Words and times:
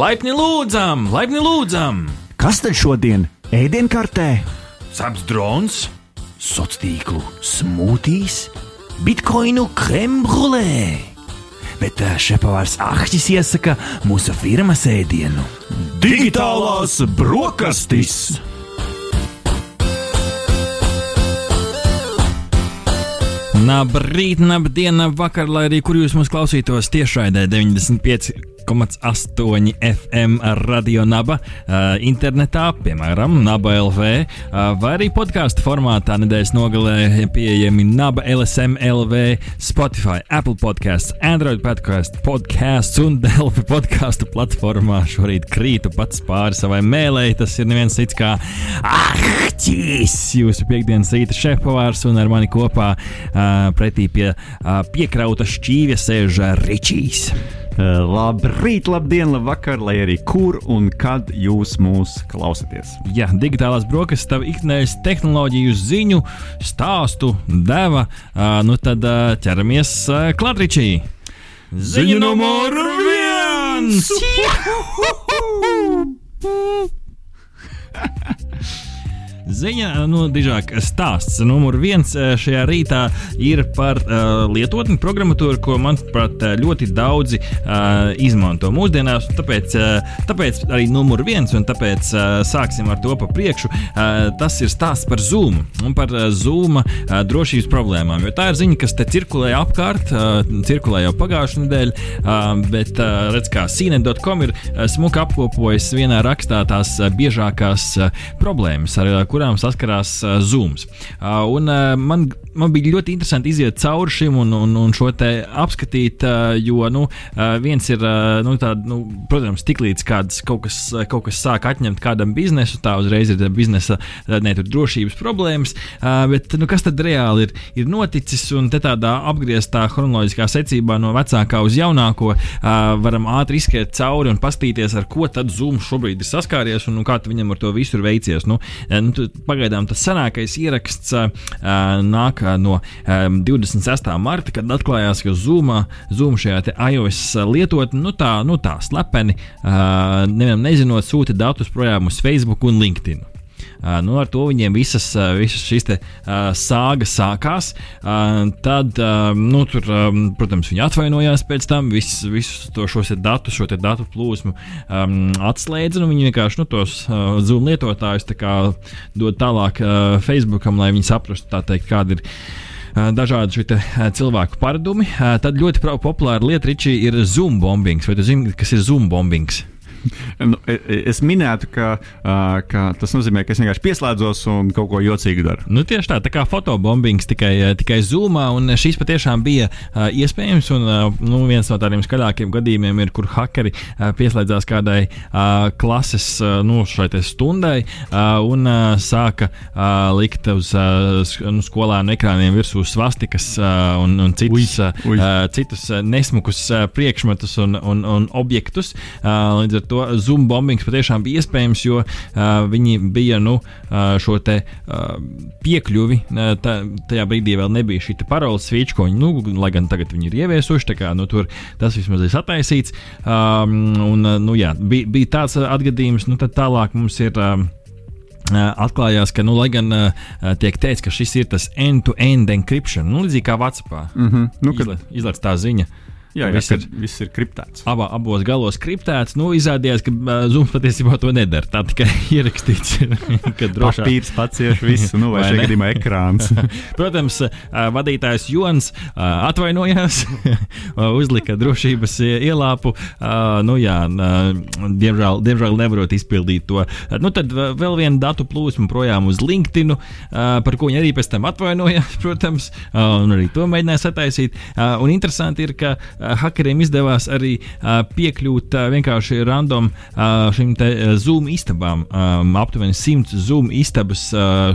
Laipni 0.00 0.32
lūdzam, 0.32 1.10
laipni 1.12 1.42
lūdzam! 1.44 2.06
Kas 2.40 2.62
tad 2.64 2.72
šodien 2.78 3.26
ēdienkartē? 3.52 4.38
Saps 4.96 5.26
drons, 5.28 5.90
Sociālo 6.40 6.78
tīklu 6.80 7.20
smūtīs, 7.44 8.36
bitkoinu 9.04 9.66
krembrulē. 9.76 10.94
Bet 11.82 12.00
šepavārs 12.00 12.78
Ahtis 12.80 13.28
iesaka 13.34 13.74
mūsu 14.08 14.32
firmas 14.32 14.86
ēdienu- 14.88 15.44
digitālās 16.06 16.96
brokastis. 17.18 18.40
Labrīt, 23.60 24.40
labdien, 24.40 25.12
vakar, 25.12 25.46
lai 25.46 25.68
arī 25.68 25.82
kur 25.84 26.00
jūs 26.00 26.16
mūs 26.16 26.32
klausītos 26.32 26.88
tiešraidē 26.88 27.44
95,8 28.70 29.72
FM 29.80 30.38
radio 30.66 31.04
naba, 31.04 31.38
uh, 31.40 31.96
internetā, 31.98 32.70
piemēram, 32.84 33.40
naba 33.44 33.74
LV, 33.80 34.00
uh, 34.00 34.58
vai 34.80 34.92
arī 34.98 35.08
podkāstu 35.14 35.64
formātā 35.64 36.18
nedēļas 36.20 36.52
nogalē 36.54 37.26
pieejami 37.34 37.84
naba 37.88 38.22
LSM 38.22 38.76
LV, 38.78 39.40
Spotify, 39.58 40.20
Apple 40.30 40.54
podkāsts, 40.60 41.14
Android 41.24 41.62
podkāsts, 41.64 42.20
podkāsts 42.26 43.00
un 43.02 43.18
Delfi 43.24 43.64
podkāstu 43.66 44.28
platformā. 44.30 45.02
Šorīt 45.10 45.48
krītu 45.50 45.90
pats 45.96 46.22
pāri 46.26 46.58
savai 46.58 46.82
mēlēji, 46.86 47.40
tas 47.42 47.58
ir 47.58 47.70
neviens 47.70 47.98
cits 47.98 48.16
kā 48.18 48.36
Ahtis, 48.86 50.16
jūsu 50.38 50.68
piekdienas 50.70 51.10
rīta 51.16 51.34
šefpavārs 51.36 52.06
un 52.10 52.22
ar 52.22 52.30
mani 52.30 52.50
kopā 52.50 52.92
uh, 52.94 53.70
pretī 53.78 54.06
pie 54.12 54.30
piekrauta 54.94 55.46
šķīvja 55.48 55.98
sēž 55.98 56.40
Ričijs. 56.62 57.30
Uh, 57.80 58.02
Labrīt, 58.04 58.88
labdien, 58.90 59.30
labvakar, 59.32 59.80
lai 59.80 59.94
arī 60.02 60.18
kur 60.28 60.58
un 60.68 60.90
kad 61.00 61.30
jūs 61.32 61.78
mūs 61.80 62.18
klausāties. 62.28 62.90
Jā, 63.16 63.30
digitālās 63.40 63.86
brokastis, 63.88 64.28
tā 64.28 64.36
ikdienas 64.44 64.98
tehnoloģiju 65.06 65.72
ziņu 65.78 66.20
stāstu 66.66 67.32
deva. 67.48 68.04
Uh, 68.34 68.60
nu 68.68 68.76
tad 68.76 69.00
uh, 69.06 69.32
ķeramies 69.40 69.94
klāt, 70.36 70.60
Ričī. 70.60 71.00
Ziņa 71.72 72.20
numur 72.20 72.76
viens! 73.00 74.12
Ziņa, 79.50 80.04
nu, 80.06 80.28
dižāk 80.30 80.70
stāsts. 80.84 81.40
Numur 81.42 81.74
viens 81.80 82.12
eh, 82.14 82.32
šajā 82.38 82.62
rītā 82.68 83.00
ir 83.42 83.62
par 83.74 83.98
uh, 84.04 84.44
lietotni 84.50 84.98
programmatūru, 85.00 85.58
ko, 85.62 85.76
manuprāt, 85.82 86.42
ļoti 86.60 86.86
daudzi 86.94 87.40
uh, 87.40 88.12
izmanto 88.20 88.70
mūsdienās. 88.74 89.26
Tāpēc, 89.36 89.74
uh, 89.78 90.12
tāpēc 90.28 90.62
arī 90.68 90.86
numur 90.92 91.24
viens, 91.26 91.52
un 91.56 91.66
tāpēc 91.66 92.12
uh, 92.14 92.22
sāksim 92.46 92.90
ar 92.92 93.00
to 93.02 93.16
pa 93.18 93.28
priekšu. 93.30 93.70
Uh, 93.70 94.30
tas 94.40 94.60
ir 94.62 94.70
stāsts 94.72 95.08
par 95.10 95.22
Zoom 95.22 95.60
un 95.82 95.96
par 95.98 96.12
uh, 96.14 96.28
Zoom 96.30 96.78
uh, 96.80 96.86
drošības 97.26 97.68
problēmām. 97.72 98.28
Jo 98.28 98.34
tā 98.36 98.50
ir 98.52 98.60
ziņa, 98.60 98.78
kas 98.84 98.94
te 98.98 99.08
cirkulē 99.10 99.52
apkārt, 99.58 100.14
uh, 100.14 100.40
cirkulē 100.68 101.04
jau 101.06 101.14
pagājušajā 101.24 101.64
nedēļā, 101.66 102.08
uh, 102.22 102.64
bet 102.70 102.94
uh, 103.00 103.30
redz, 103.34 103.50
kā 103.52 103.66
CNET.com 103.70 104.46
ir 104.46 104.54
uh, 104.54 104.84
smuki 104.90 105.22
apkopojis 105.24 105.90
vienā 105.96 106.22
rakstā 106.26 106.62
tās 106.70 106.96
uh, 107.00 107.10
biežākās 107.16 107.90
uh, 107.98 108.24
problēmas, 108.42 108.98
ar 109.00 109.10
uh, 109.10 109.20
kurām 109.30 109.39
saskarās 109.60 110.20
uh, 110.24 110.38
Zoom. 110.44 110.76
Uh, 111.20 111.44
un, 111.48 111.68
uh, 111.68 111.96
man, 111.98 112.28
man 112.54 112.72
bija 112.74 112.94
ļoti 112.96 113.14
interesanti 113.14 113.50
iziet 113.52 113.78
cauri 113.80 114.12
šim 114.14 114.38
un, 114.42 114.52
un, 114.56 114.74
un 114.78 114.94
šo 114.96 115.10
te 115.16 115.28
apskatīt, 115.44 116.24
jo 116.64 116.88
nu, 116.92 117.06
viens 117.62 117.88
ir, 117.92 118.02
nu, 118.46 118.54
tād, 118.60 118.84
nu, 118.88 119.00
protams, 119.30 119.64
tiklīdz 119.66 120.04
kāds 120.06 120.40
kaut 120.46 120.64
kas, 120.66 120.78
kaut 121.10 121.26
kas 121.28 121.40
sāk 121.42 121.68
atņemt 121.70 122.00
kādam 122.02 122.34
biznesu, 122.36 122.80
tā 122.82 122.96
uzreiz 123.00 123.32
ir 123.32 123.44
biznesa 123.54 123.98
ne, 124.28 124.54
tur, 124.58 124.66
drošības 124.66 125.18
problēmas. 125.20 125.74
Bet 126.30 126.56
nu, 126.58 126.68
kas 126.70 126.86
tad 126.86 127.00
reāli 127.04 127.48
ir, 127.48 127.54
ir 127.82 127.90
noticis? 127.90 128.48
Un 128.56 128.70
te 128.72 128.80
tādā 128.82 129.12
apgrieztā 129.30 129.84
chronoloģiskā 129.92 130.48
secībā 130.50 130.98
no 131.00 131.12
vecākā 131.14 131.60
uz 131.64 131.76
jaunāko 131.78 132.32
varam 133.04 133.28
ātri 133.30 133.60
izskriet 133.60 133.94
cauri 133.96 134.32
un 134.32 134.40
paskatīties, 134.42 134.96
ar 134.98 135.06
ko 135.10 135.28
tad 135.30 135.52
Zoom 135.54 135.78
šobrīd 135.82 136.22
ir 136.22 136.28
saskāries 136.28 136.88
un 136.90 136.98
nu, 136.98 137.06
kā 137.06 137.20
viņam 137.20 137.54
ar 137.54 137.60
to 137.62 137.72
visu 137.76 137.98
ir 137.98 138.04
veicies. 138.06 138.46
Nu, 138.50 138.58
nu, 138.90 139.28
pagaidām 139.46 139.86
tas 139.90 140.02
senākais 140.06 140.56
ieraksts 140.60 141.14
uh, 141.16 141.28
nāk 142.40 142.60
no 142.60 142.78
um, 142.80 143.40
26. 143.44 144.10
marta, 144.18 144.52
kad 144.54 144.70
atklājās, 144.70 145.22
ka 145.24 145.34
Zoom, 145.34 145.72
Zoom 146.10 146.38
šajā 146.40 146.74
iOS 146.90 147.36
lietotne, 147.50 148.00
nu 148.00 148.12
tā, 148.12 148.40
nu 148.46 148.58
tā 148.58 148.78
slepeni, 148.84 149.36
uh, 149.62 150.26
nevienam 150.26 150.64
nezinot, 150.64 151.04
sūta 151.04 151.36
datus 151.36 151.70
projām 151.72 152.10
uz 152.10 152.20
Facebook 152.20 152.64
un 152.64 152.80
LinkedIn. 152.80 153.39
Uh, 153.80 153.96
nu, 154.04 154.18
ar 154.20 154.28
to 154.28 154.44
viņiem 154.50 154.74
visas, 154.76 155.06
uh, 155.16 155.32
visas 155.38 155.62
šīs 155.64 155.86
te, 155.88 155.96
uh, 156.00 156.50
sāgas 156.56 157.14
sākās. 157.16 157.72
Tad, 158.00 158.98
nu, 159.36 159.60
tur, 159.68 159.84
protams, 160.38 160.70
viņi 160.72 160.82
atvainojās 160.84 161.44
pēc 161.48 161.66
tam, 161.70 161.88
visus, 161.92 162.24
visus 162.28 162.68
to, 162.74 162.86
šos 162.90 163.12
datus, 163.20 163.56
šo 163.56 163.68
datu 163.70 164.06
plūsmu 164.10 164.52
atslēdza. 165.50 166.02
Nu, 166.02 166.08
viņi 166.10 166.28
vienkārši 166.28 166.60
nu, 166.60 166.66
tos 166.70 166.96
Zoom 167.46 167.68
lietotājus 167.70 168.28
kā, 168.40 168.56
dod 169.18 169.38
tālāk 169.40 169.80
Facebookam, 170.24 170.80
lai 170.80 170.90
viņi 170.94 171.08
saprastu, 171.10 171.62
teikt, 171.68 171.88
kāda 171.90 172.16
ir 172.16 172.24
dažādi 173.16 173.66
te, 173.70 173.80
cilvēku 174.16 174.60
paradumi. 174.62 175.08
Tad 175.16 175.60
ļoti 175.60 175.84
populāra 176.02 176.44
lieta 176.44 176.72
Ričī, 176.72 176.96
ir 177.06 177.20
Zoom 177.24 177.60
bombings. 177.62 178.08
Vai 178.10 178.18
tu 178.18 178.26
zini, 178.26 178.56
kas 178.56 178.74
ir 178.76 178.84
Zoom 178.86 179.08
bombings? 179.12 179.62
nu, 179.62 179.79
es 181.10 181.20
minētu, 181.24 181.70
ka, 181.74 181.90
ka 182.70 182.84
tas 183.00 183.14
nozīmē, 183.16 183.44
ka 183.44 183.54
es 183.54 183.60
vienkārši 183.62 183.84
pieslēdzos 183.84 184.42
un 184.52 184.70
kaut 184.76 184.90
ko 184.92 185.02
jocīgu 185.04 185.44
daru. 185.46 185.66
Nu, 185.72 185.84
tieši 185.86 186.12
tā, 186.12 186.20
tā 186.24 186.32
kā 186.32 186.44
fotobombings 186.48 187.28
tikai, 187.30 187.52
tikai 187.80 188.00
zūmā, 188.06 188.48
un 188.56 188.72
šīs 188.80 188.98
patiešām 189.00 189.44
bija 189.46 189.70
iespējams. 189.94 190.70
Un, 190.76 190.88
nu, 191.24 191.42
viens 191.50 191.70
no 191.70 191.78
tādiem 191.80 192.04
skaļākiem 192.06 192.52
gadījumiem 192.54 193.02
ir, 193.04 193.12
kur 193.14 193.28
hakeri 193.30 193.72
pieslēdzās 194.18 194.68
kādai 194.68 195.00
klases 195.80 196.28
nu, 196.66 196.82
stundai 196.86 197.84
un 198.10 198.70
sāka 199.00 199.50
likt 200.16 200.48
uz 200.52 200.72
nu, 200.74 201.64
skolēnu 201.64 202.14
ekrāniem 202.16 202.56
virsū 202.58 202.84
svastikas 202.88 203.52
un, 203.60 204.16
un 204.24 204.34
citus, 204.38 204.78
uj, 205.04 205.14
uj. 205.14 205.22
Citus 205.54 205.86
nesmukus 206.06 206.62
priekšmetus 206.94 207.56
un, 207.64 207.76
un, 207.76 208.04
un 208.06 208.28
objektus. 208.36 208.94
Līdz 209.24 209.80
ar 209.80 209.86
to 209.90 210.04
Zoom 210.22 210.46
bombings 210.50 210.86
patiešām 210.86 211.24
bija 211.26 211.42
iespējams, 211.42 211.84
jo 211.86 212.00
uh, 212.02 212.44
viņi 212.70 212.98
bija 213.14 213.40
nu, 213.42 213.58
uh, 213.60 214.14
šo 214.22 214.38
te, 214.44 214.60
uh, 214.62 215.16
piekļuvi. 215.64 216.20
Uh, 216.30 216.52
tā, 216.62 216.80
tajā 217.10 217.26
brīdī 217.30 217.56
vēl 217.60 217.72
nebija 217.74 218.04
šī 218.04 218.18
paroles 218.30 218.68
switch, 218.70 218.96
ko 218.96 219.08
viņi, 219.08 219.18
nu, 219.20 219.58
lai 219.60 219.72
gan 219.74 219.88
tagad 219.90 220.14
viņi 220.14 220.30
ir 220.30 220.38
ieviesuši, 220.44 220.96
kā, 220.98 221.12
nu, 221.18 221.26
tur 221.30 221.50
tas 221.80 221.98
vismaz 221.98 222.24
ir 222.24 222.32
sataisīts. 222.32 222.94
Um, 223.24 223.76
un, 224.06 224.24
uh, 224.24 224.38
nu, 224.42 224.56
jā, 224.58 224.72
bija, 224.78 225.10
bija 225.10 225.34
tāds 225.38 225.58
atgadījums, 225.60 226.28
nu, 226.30 226.38
tad 226.40 226.56
tālāk 226.56 226.96
mums 226.98 227.20
ir. 227.22 227.36
Um, 227.38 227.68
atklājās, 228.50 229.30
ka, 229.30 229.44
nu, 229.46 229.54
lai 229.54 229.68
gan 229.70 229.92
uh, 229.94 230.30
tiek 230.58 230.74
teikts, 230.80 231.04
ka 231.04 231.12
šis 231.14 231.36
ir 231.38 231.44
tas 231.52 231.68
end-to-end 231.78 232.50
encryption, 232.50 233.06
nu, 233.06 233.22
līdzīgi 233.22 233.46
kā 233.46 233.54
WhatsApp. 233.60 234.10
Mm 234.14 234.28
-hmm. 234.28 234.48
nu, 234.66 234.74
kad... 234.74 234.96
Izlaiž 235.10 235.38
tā 235.38 235.54
ziņa. 235.54 235.86
Jā, 236.30 236.46
jā 236.46 236.54
viss, 236.54 236.70
ir, 236.70 236.84
viss 237.02 237.22
ir 237.24 237.30
kriptēts. 237.34 237.82
Abā, 237.90 238.06
abos 238.14 238.44
galos 238.46 238.76
kriptēts. 238.78 239.34
Nu, 239.38 239.48
izrādījās, 239.56 240.04
ka 240.06 240.12
uh, 240.14 240.44
Zooms 240.52 240.70
patiesībā 240.70 241.16
to 241.18 241.32
nedara. 241.34 241.66
Tā 241.66 241.82
tikai 241.90 242.06
ierakstīts, 242.36 243.00
ka 243.58 243.66
drošāk 243.74 244.04
papīrs 244.04 244.30
pacieš 244.36 244.84
visu, 244.86 245.18
nu, 245.18 245.32
vai 245.34 245.42
šajā 245.48 245.64
gadījumā 245.64 245.88
ekrāns. 245.96 246.52
Protams, 246.98 247.40
uh, 247.42 247.88
vadītājs 247.96 248.46
Jons 248.52 248.92
uh, 248.94 249.24
atvainojās, 249.48 250.20
uzlika 251.18 251.56
drošības 251.58 252.14
ielāpu. 252.28 252.94
Uh, 252.94 253.58
nu, 253.66 253.74
jā, 253.82 253.98
uh, 254.06 254.86
diemžēl, 254.86 255.42
diemžēl 255.46 255.80
nevarot 255.82 256.14
izpildīt 256.14 256.68
to. 256.70 256.84
Uh, 256.86 257.18
nu, 257.18 257.34
tad 257.34 257.50
vēl 257.50 257.98
viena 257.98 258.22
datu 258.22 258.46
plūsma 258.46 258.86
projām 258.90 259.26
uz 259.32 259.42
LinkedIn, 259.42 259.96
uh, 259.96 260.62
par 260.62 260.78
ko 260.78 260.92
viņi 260.92 261.02
arī 261.02 261.10
pēc 261.18 261.32
tam 261.34 261.50
atvainojās, 261.50 262.20
protams, 262.22 262.70
uh, 262.92 263.18
un 263.24 263.34
arī 263.34 263.50
to 263.50 263.66
mēģināja 263.66 264.06
sataisīt. 264.06 264.54
Uh, 264.76 264.94
un 265.02 265.10
interesanti 265.10 265.66
ir, 265.66 265.74
ka 265.74 265.96
uh, 265.98 266.19
hakeriem 266.20 266.80
izdevās 266.84 267.28
arī 267.32 267.56
uh, 267.60 268.00
piekļūt 268.16 268.76
uh, 268.76 268.88
vienkārši 268.92 269.40
random 269.46 269.90
šīm 270.54 270.74
Zoom 271.20 271.48
istabām. 271.50 272.02
Aptuveni 272.60 272.94
100 272.96 273.38
Zoom 273.46 273.70
istabas 273.74 274.22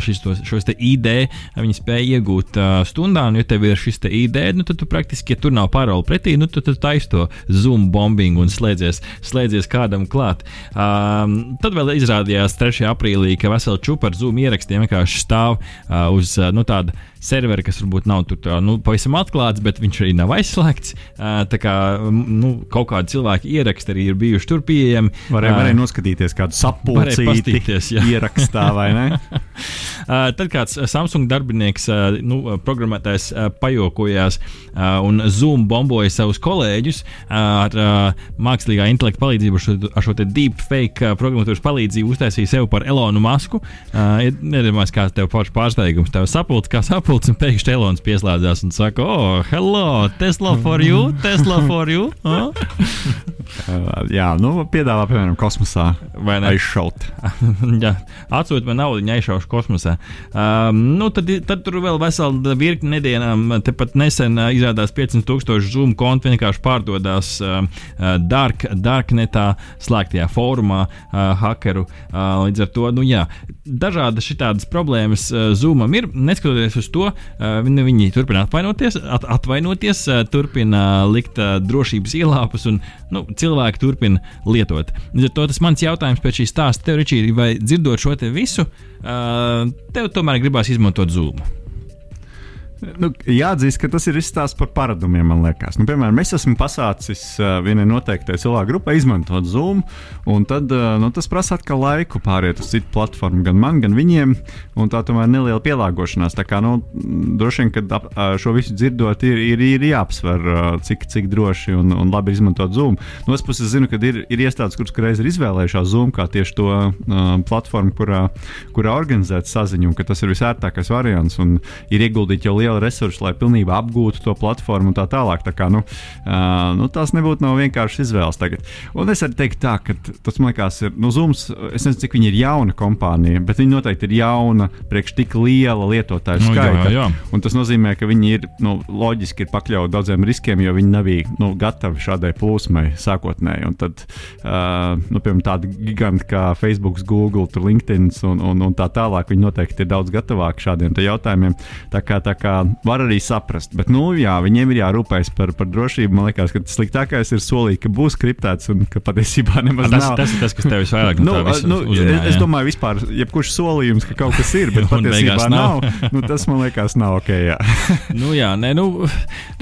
šis, 0.04 0.20
tos, 0.24 0.42
šos 0.48 0.68
ID 0.74 1.08
viņi 1.56 1.76
spēja 1.78 2.18
iegūt 2.18 2.58
stundā, 2.90 3.26
un 3.30 3.40
ja 3.40 3.46
tev 3.48 3.66
ir 3.68 3.80
šis 3.80 4.02
te 4.04 4.12
ID, 4.12 4.40
nu, 4.58 4.66
tad 4.68 4.80
tu 4.82 4.88
praktiski, 4.90 5.36
ja 5.36 5.42
tur 5.42 5.54
nav 5.56 5.70
paroli 5.74 6.06
pretī, 6.08 6.36
nu, 6.40 6.48
tad 6.52 6.68
tu 6.68 6.76
taisi 6.82 7.10
to 7.12 7.28
Zoom 7.52 7.90
bombingu 7.94 8.44
un 8.44 8.52
slēdzies, 8.52 9.02
slēdzies 9.26 9.70
kādam 9.72 10.08
klāt. 10.10 10.46
Um, 10.74 11.56
tad 11.64 11.78
vēl 11.78 11.96
izrādījās 12.00 12.58
3. 12.62 12.88
aprīlī, 12.92 13.36
ka 13.40 13.52
vesela 13.54 13.82
čupa 13.82 14.12
ar 14.12 14.18
Zoom 14.18 14.40
ierakstiem 14.42 14.86
vienkārši 14.86 15.22
stāv 15.22 15.60
uz 16.16 16.38
nu, 16.56 16.66
tāda 16.68 16.96
serveri, 17.26 17.66
kas 17.66 17.82
varbūt 17.84 18.10
nav 18.10 18.26
tur 18.30 18.40
tā, 18.42 18.60
nu, 18.64 18.78
pavisam 18.84 19.18
atklāts, 19.20 19.64
bet 19.66 19.82
viņš 19.84 20.02
arī 20.04 20.14
nav 20.18 20.34
aizslēgts. 20.36 20.96
Tā 21.52 21.62
kā 21.62 21.76
nu, 22.12 22.56
kaut 22.72 22.92
kādi 22.94 23.16
cilvēki 23.16 23.56
ieraksti 23.60 23.96
arī 23.96 24.08
ir 24.12 24.20
bijuši 24.22 24.52
tur 24.52 24.64
pieejami. 24.68 25.14
Varēja, 25.34 25.58
varēja 25.60 25.80
noskatīties 25.82 26.38
kādu 26.38 26.58
sapulcīti 26.58 27.60
ierakstā, 28.06 28.70
vai 28.78 28.90
ne? 28.96 29.10
Tad 30.38 30.46
kāds 30.54 30.78
Samsung 30.92 31.30
darbinieks, 31.32 31.88
nu, 32.26 32.58
programmētājs 32.66 33.32
pajokojās 33.62 34.40
un 34.76 35.24
Zoom 35.32 35.66
bomboja 35.72 36.12
savus 36.14 36.40
kolēģus 36.44 37.02
ar 37.32 37.76
mākslīgā 38.42 38.90
intelekta 38.92 39.24
palīdzību, 39.24 39.62
ar 39.96 40.06
šo 40.06 40.16
deepfake 40.20 41.14
programmatūras 41.20 41.64
palīdzību 41.64 42.16
uztaisīja 42.16 42.56
sevi 42.56 42.70
par 42.72 42.86
Elonu 42.88 43.24
Masku. 43.24 43.62
Nedomāju, 43.94 44.94
kāds 44.96 45.16
tev 45.16 45.30
pašs 45.34 45.54
pārsteigums, 45.56 46.12
tev 46.14 46.28
sapulcis 46.30 46.72
kā 46.72 46.84
sapulcis, 46.86 47.34
un 47.34 47.40
pēkšņi 47.42 47.76
Elons 47.76 48.04
pieslēdzās 48.06 48.66
un 48.68 48.76
saka, 48.76 49.06
oh, 49.06 49.40
hello, 49.50 50.10
Tesla 50.20 50.56
for 50.64 50.84
you, 50.84 51.10
Tesla 51.24 51.62
for 51.70 51.90
you. 51.92 52.12
Oh? 52.28 52.52
Jā, 54.14 54.34
nu, 54.42 54.52
piedāvā, 54.72 55.06
piemēram, 55.10 55.36
kosmosā 55.40 55.92
aizšaut. 56.50 57.08
Jā, 57.84 57.96
atsūtiet 58.34 58.68
man 58.68 58.82
naudu, 58.82 59.06
aizšaušu 59.16 59.45
kosmosā. 59.52 59.96
Um, 60.32 60.82
nu, 61.00 61.10
tad, 61.14 61.30
tad 61.48 61.64
tur 61.66 61.80
vēl 61.84 62.00
vesela 62.02 62.56
virkni 62.58 62.96
nedēļām. 62.98 63.58
Tepat 63.66 63.96
nesen 64.00 64.40
uh, 64.40 64.52
izrādās 64.56 64.94
500 64.96 65.26
tūkstoši 65.28 65.74
Zoom 65.74 65.96
kontu 65.98 66.32
vienkārši 66.32 66.64
pārdodās 66.66 67.36
uh, 67.44 67.62
dark, 68.30 68.68
Darknetā, 68.76 69.52
slēgtajā 69.84 70.30
fórumā, 70.32 70.86
uh, 70.88 71.28
hakeru. 71.42 71.86
Uh, 72.12 72.46
līdz 72.46 72.66
ar 72.66 72.74
to, 72.76 72.90
nu 72.96 73.06
jā, 73.06 73.26
dažādas 73.66 74.26
šitādas 74.26 74.68
problēmas 74.70 75.28
uh, 75.34 75.50
Zoomam 75.58 75.94
ir. 75.98 76.08
Neskatoties 76.14 76.78
uz 76.80 76.90
to, 76.94 77.10
uh, 77.10 77.58
viņi, 77.66 77.86
viņi 77.88 78.12
turpina 78.16 78.46
atvainoties, 78.46 79.00
at, 79.02 79.26
atvainoties, 79.38 80.06
uh, 80.12 80.22
turpina 80.30 80.86
likt 81.10 81.42
uh, 81.42 81.58
drošības 81.66 82.16
ielāpus 82.22 82.70
un 82.72 82.80
nu, 83.14 83.26
cilvēki 83.34 83.82
turpina 83.82 84.24
lietot. 84.46 84.94
Līdz 85.14 85.32
ar 85.32 85.36
to 85.36 85.50
tas 85.52 85.62
mans 85.66 85.86
jautājums 85.86 86.24
pēc 86.24 86.42
šī 86.42 86.50
stāsta 86.54 86.90
tev, 86.90 87.02
Ričī, 87.02 87.22
vai 87.36 87.56
dzirdot 87.60 88.02
šo 88.02 88.16
te 88.20 88.32
visu, 88.34 88.68
uh, 88.70 89.62
tev 89.96 90.12
tomēr 90.14 90.44
gribās 90.44 90.72
izmantot 90.72 91.14
zūmu? 91.14 91.65
Nu, 92.84 93.10
jāatzīst, 93.30 93.80
ka 93.80 93.88
tas 93.92 94.04
ir 94.10 94.18
izstāsts 94.20 94.58
par 94.60 94.68
paradumiem, 94.76 95.30
man 95.32 95.44
liekas. 95.46 95.78
Nu, 95.80 95.86
piemēram, 95.88 96.18
es 96.20 96.34
esmu 96.36 96.58
pasācis 96.60 97.22
uh, 97.40 97.58
vienai 97.64 97.86
noteiktai 97.88 98.36
cilvēku 98.42 98.74
grupai 98.74 98.98
izmantot 99.00 99.48
Zoom, 99.48 99.82
un 100.30 100.44
tad, 100.50 100.68
uh, 100.76 100.98
nu, 101.00 101.08
tas 101.16 101.30
prasa 101.32 101.56
atkal 101.56 101.80
laiku 101.80 102.20
pāriet 102.24 102.60
uz 102.60 102.74
citu 102.74 102.90
platformu, 102.92 103.46
gan 103.48 103.60
man, 103.62 103.80
gan 103.84 103.96
viņiem. 103.96 104.36
Tā 104.92 105.02
tomēr 105.08 105.30
neliela 105.32 105.62
pielāgošanās. 105.64 106.36
Tā 106.36 106.44
kā, 106.48 106.60
nu, 106.64 106.78
droši 107.40 107.64
vien, 107.64 107.72
kad 107.78 107.96
ap, 107.96 108.10
šo 108.42 108.54
visu 108.58 108.76
dzirdot, 108.76 109.24
ir, 109.28 109.40
ir, 109.54 109.64
ir 109.78 109.88
jāapsver, 109.92 110.44
uh, 110.44 110.68
cik, 110.84 111.08
cik 111.12 111.32
droši 111.32 111.78
un, 111.80 111.96
un 111.96 112.12
labi 112.12 112.36
izmantot 112.36 112.76
Zoom. 112.76 113.00
No 113.26 113.34
otras 113.34 113.46
puses, 113.48 113.72
zinu, 113.72 113.88
ka 113.92 114.00
ir, 114.04 114.26
ir 114.28 114.46
iestādes, 114.46 114.76
kuras 114.80 114.96
reiz 115.06 115.24
ir 115.24 115.32
izvēlējušās 115.32 115.90
Zoom 115.94 116.12
kā 116.16 116.28
tieši 116.32 116.58
to 116.60 116.70
uh, 116.76 117.24
platformu, 117.48 117.96
kurā, 117.96 118.26
kurā 118.76 119.00
organizēt 119.00 119.48
saziņu, 119.48 119.94
un 119.94 119.98
ka 119.98 120.08
tas 120.12 120.22
ir 120.26 120.34
visērtākais 120.36 120.92
variants. 120.92 121.40
Un 121.42 121.58
ir 121.94 122.04
ieguldīti 122.06 122.50
jau 122.50 122.58
liela 122.60 122.65
liela 122.66 122.82
resursa, 122.84 123.28
lai 123.28 123.34
pilnībā 123.38 123.78
apgūtu 123.80 124.24
to 124.26 124.36
platformu 124.38 124.92
un 124.92 124.98
tā 124.98 125.06
tālāk. 125.12 125.46
Tā 125.46 125.54
kā, 125.56 125.70
nu, 125.74 125.84
uh, 125.86 126.74
nu, 126.78 126.90
tās 126.94 127.14
nebūtu 127.16 127.46
nav 127.46 127.60
vienkārši 127.62 128.04
izvēles 128.06 128.40
tagad. 128.42 128.66
Un 128.98 129.12
es 129.14 129.24
arī 129.26 129.38
teiktu, 129.44 129.62
tā, 129.66 129.78
ka 129.84 129.96
tas 130.26 130.40
man 130.42 130.52
liekas, 130.52 130.82
ir 130.88 130.96
nu, 130.98 131.12
Zooms. 131.14 131.48
Es 131.72 131.86
nezinu, 131.86 132.02
cik 132.04 132.18
viņi 132.18 132.30
ir 132.32 132.40
jauna 132.42 132.76
kompānija, 132.78 133.42
bet 133.46 133.62
viņi 133.62 133.76
noteikti 133.78 134.10
ir 134.10 134.18
jauna 134.20 134.70
priekš 134.90 135.16
tik 135.20 135.36
liela 135.40 135.88
lietotāju 135.92 136.44
nu, 136.44 136.52
skaita. 136.52 136.90
Jā, 136.90 137.06
jā. 137.06 137.08
Un 137.36 137.44
tas 137.46 137.56
nozīmē, 137.58 137.96
ka 138.00 138.10
viņi 138.10 138.34
ir 138.38 138.50
nu, 138.64 138.78
loģiski 138.90 139.46
ir 139.46 139.52
pakļauti 139.54 139.94
daudziem 139.94 140.26
riskiem, 140.28 140.64
jo 140.66 140.74
viņi 140.76 140.92
nav 140.92 141.10
nu, 141.40 141.52
gatavi 141.60 142.02
šādai 142.02 142.34
plūsmai 142.38 142.88
sākotnēji. 143.00 143.68
Un 143.70 143.78
tad, 143.80 144.06
uh, 144.42 144.96
nu, 144.98 145.22
piemēram, 145.22 145.44
tādi 145.46 145.70
giganti 145.76 146.28
kā 146.32 146.48
Facebook, 146.58 147.02
Google, 147.06 147.46
LinkedIn 147.56 148.10
un, 148.28 148.42
un, 148.42 148.64
un 148.66 148.76
tā 148.78 148.88
tālāk, 148.94 149.30
viņi 149.32 149.46
noteikti 149.46 149.86
ir 149.86 149.92
daudz 149.92 150.14
gatavāki 150.14 150.66
šādiem 150.68 150.96
jautājumiem. 151.06 151.56
Tā 151.94 152.02
kā, 152.06 152.20
tā 152.24 152.36
kā 152.40 152.55
var 152.86 153.04
arī 153.06 153.18
saprast. 153.24 153.74
Bet, 153.78 153.90
nu, 153.94 154.08
jā, 154.18 154.36
viņiem 154.44 154.72
ir 154.74 154.82
jārūpējas 154.82 155.32
par, 155.36 155.52
par 155.58 155.70
drošību. 155.72 156.16
Man 156.16 156.30
liekas, 156.30 156.54
ka 156.54 156.62
tas 156.64 156.76
sliktākais 156.78 157.34
ir 157.36 157.42
solīt, 157.44 157.82
ka 157.84 157.92
būs 157.94 158.18
kriptēts 158.22 158.72
un 158.74 158.86
ka 158.92 159.02
patiesībā 159.04 159.64
nemaz 159.66 159.92
tas, 159.94 160.06
nav. 160.06 160.18
Tas 160.20 160.34
ir 160.36 160.44
tas, 160.44 160.56
kas 160.58 160.68
tev 160.68 160.84
visvairāk 160.84 161.22
no 161.22 161.38
nu, 161.42 161.56
nu, 161.72 161.80
uzrunā, 161.94 162.20
es, 162.22 162.36
es 162.36 162.40
domāju, 162.42 162.70
vispār, 162.72 163.02
jebkurš 163.22 163.52
solījums, 163.56 164.08
ka 164.10 164.18
kaut 164.20 164.38
kas 164.38 164.54
ir, 164.60 164.74
bet 164.76 164.88
patiesībā 164.94 165.50
nav. 165.52 165.84
nav 165.84 166.14
nu, 166.16 166.24
tas 166.26 166.48
man 166.50 166.64
liekas, 166.64 166.98
nav 167.00 167.20
ok. 167.20 167.32
Jā. 167.50 167.60
nu, 168.22 168.34
jā, 168.38 168.52
nē, 168.60 168.74
nu, 168.78 168.88